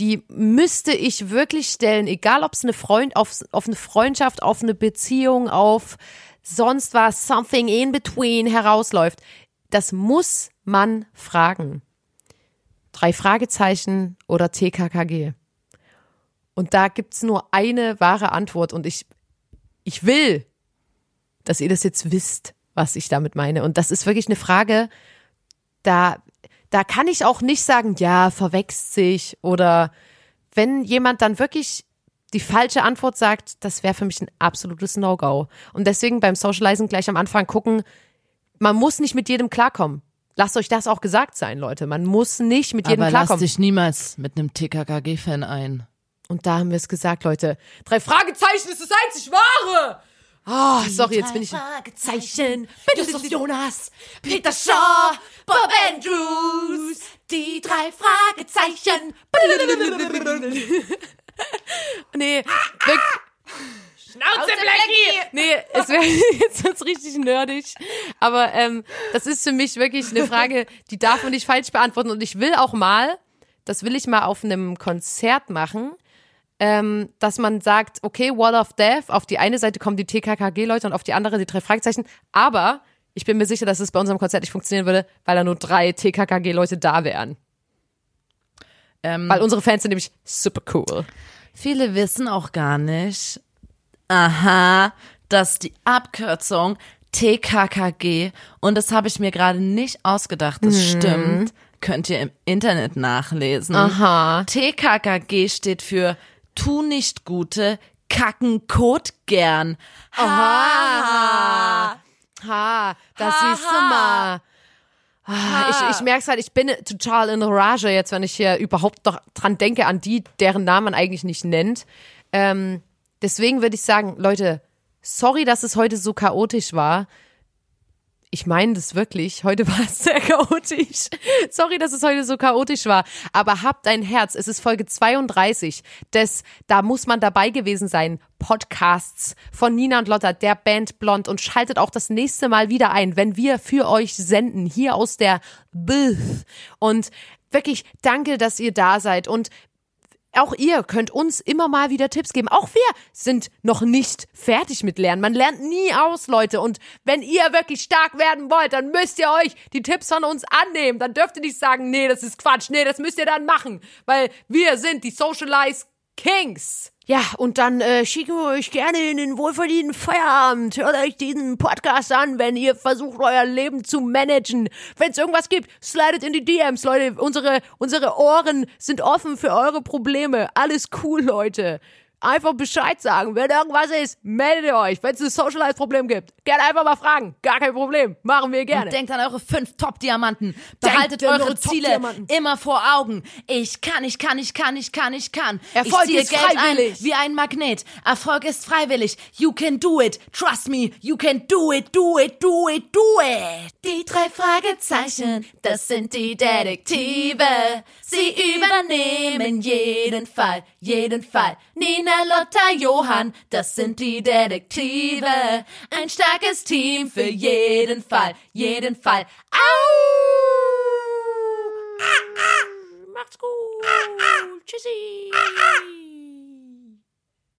[0.00, 4.62] die müsste ich wirklich stellen, egal ob es eine Freund auf, auf eine Freundschaft, auf
[4.62, 5.98] eine Beziehung, auf
[6.42, 9.20] sonst was, something in between herausläuft.
[9.68, 11.82] Das muss man fragen.
[12.92, 15.34] Drei Fragezeichen oder TKKG.
[16.54, 19.06] Und da gibt's nur eine wahre Antwort und ich,
[19.84, 20.46] ich will,
[21.44, 23.64] dass ihr das jetzt wisst, was ich damit meine.
[23.64, 24.88] Und das ist wirklich eine Frage,
[25.82, 26.22] da,
[26.70, 29.92] da kann ich auch nicht sagen, ja, verwechselt sich oder
[30.54, 31.84] wenn jemand dann wirklich
[32.32, 35.48] die falsche Antwort sagt, das wäre für mich ein absolutes No-Go.
[35.72, 37.82] Und deswegen beim Socializing gleich am Anfang gucken,
[38.58, 40.02] man muss nicht mit jedem klarkommen.
[40.36, 41.86] Lasst euch das auch gesagt sein, Leute.
[41.86, 43.40] Man muss nicht mit jedem aber klarkommen.
[43.40, 45.86] dich niemals mit einem TKKG-Fan ein.
[46.28, 47.58] Und da haben wir es gesagt, Leute.
[47.84, 50.00] Drei Fragezeichen ist das einzig wahre.
[50.44, 51.50] Ah, sorry, jetzt bin ich.
[51.50, 52.68] Fragezeichen.
[52.96, 53.90] Justus Jonas,
[54.22, 55.16] Peter Shaw,
[55.46, 56.98] Bob Andrews.
[57.30, 59.14] Die drei Fragezeichen.
[62.14, 63.00] nee, wirklich.
[64.12, 65.28] Schnauze, Blackie!
[65.32, 66.04] Nee, es wäre
[66.40, 67.74] jetzt wird's richtig nerdig.
[68.18, 72.10] Aber ähm, das ist für mich wirklich eine Frage, die darf man nicht falsch beantworten.
[72.10, 73.18] Und ich will auch mal,
[73.64, 75.92] das will ich mal auf einem Konzert machen,
[76.60, 80.86] ähm, dass man sagt, okay, Wall of Death, auf die eine Seite kommen die TKKG-Leute
[80.86, 82.04] und auf die andere die drei Fragezeichen.
[82.32, 82.82] Aber
[83.14, 85.56] ich bin mir sicher, dass es bei unserem Konzert nicht funktionieren würde, weil da nur
[85.56, 87.36] drei TKKG-Leute da wären.
[89.02, 91.06] Ähm, Weil unsere Fans sind nämlich super cool.
[91.54, 93.40] Viele wissen auch gar nicht,
[94.08, 94.92] aha,
[95.30, 96.76] dass die Abkürzung
[97.12, 102.96] TKKG, und das habe ich mir gerade nicht ausgedacht, das stimmt, könnt ihr im Internet
[102.96, 103.74] nachlesen.
[103.74, 104.44] Aha.
[104.44, 106.18] TKKG steht für
[106.60, 107.78] Tu nicht Gute,
[108.10, 109.78] kacken Kot gern.
[110.12, 111.96] Ha.
[112.46, 114.42] Ha, das siehst du mal.
[115.24, 119.06] Ah, Ich, ich merke halt, ich bin total in Rage jetzt, wenn ich hier überhaupt
[119.06, 121.86] noch dran denke, an die, deren Namen man eigentlich nicht nennt.
[122.32, 122.82] Ähm,
[123.22, 124.60] deswegen würde ich sagen, Leute,
[125.00, 127.06] sorry, dass es heute so chaotisch war.
[128.32, 129.42] Ich meine das wirklich.
[129.42, 131.08] Heute war es sehr chaotisch.
[131.50, 133.04] Sorry, dass es heute so chaotisch war.
[133.32, 134.34] Aber habt ein Herz.
[134.36, 140.08] Es ist Folge 32 des, da muss man dabei gewesen sein, Podcasts von Nina und
[140.08, 141.26] Lotta, der Band Blond.
[141.26, 145.16] Und schaltet auch das nächste Mal wieder ein, wenn wir für euch senden, hier aus
[145.16, 145.40] der
[145.72, 146.44] Booth.
[146.78, 147.10] Und
[147.50, 149.26] wirklich danke, dass ihr da seid.
[149.26, 149.50] Und
[150.32, 152.48] auch ihr könnt uns immer mal wieder Tipps geben.
[152.48, 155.20] Auch wir sind noch nicht fertig mit Lernen.
[155.20, 156.60] Man lernt nie aus, Leute.
[156.60, 160.44] Und wenn ihr wirklich stark werden wollt, dann müsst ihr euch die Tipps von uns
[160.44, 160.98] annehmen.
[160.98, 162.70] Dann dürft ihr nicht sagen, nee, das ist Quatsch.
[162.70, 163.80] Nee, das müsst ihr dann machen.
[164.06, 166.92] Weil wir sind die Socialize Kings.
[167.10, 170.76] Ja, und dann äh, schicken wir euch gerne in den wohlverdienten Feierabend.
[170.76, 174.68] Hört euch diesen Podcast an, wenn ihr versucht, euer Leben zu managen.
[174.96, 177.20] Wenn es irgendwas gibt, slidet in die DMs, Leute.
[177.20, 180.50] Unsere, unsere Ohren sind offen für eure Probleme.
[180.54, 181.80] Alles cool, Leute.
[182.20, 183.34] Einfach Bescheid sagen.
[183.34, 185.02] Wenn irgendwas ist, meldet euch.
[185.02, 187.34] Wenn es ein Socialize-Problem gibt, gerne einfach mal fragen.
[187.42, 188.16] Gar kein Problem.
[188.22, 188.84] Machen wir gerne.
[188.86, 190.54] Und denkt an eure fünf Top-Diamanten.
[190.80, 193.22] Behaltet eure eure Ziele immer vor Augen.
[193.46, 195.60] Ich kann, ich kann, ich kann, ich kann, ich kann.
[195.74, 197.00] Erfolg ich ziehe ist Geld freiwillig.
[197.00, 197.84] ein wie ein Magnet.
[198.04, 199.16] Erfolg ist freiwillig.
[199.36, 200.20] You can do it.
[200.32, 200.90] Trust me.
[201.00, 203.72] You can do it, do it, do it, do it.
[203.84, 207.44] Die drei Fragezeichen, das sind die Detektive.
[208.02, 211.56] Sie übernehmen jeden Fall, jeden Fall.
[211.74, 215.26] Nina, Lotta, Johann, das sind die Detektive.
[215.90, 219.26] Ein starkes Team für jeden Fall, jeden Fall.
[219.52, 219.58] Au!
[223.12, 223.50] Macht's gut.
[224.66, 225.99] Tschüssi.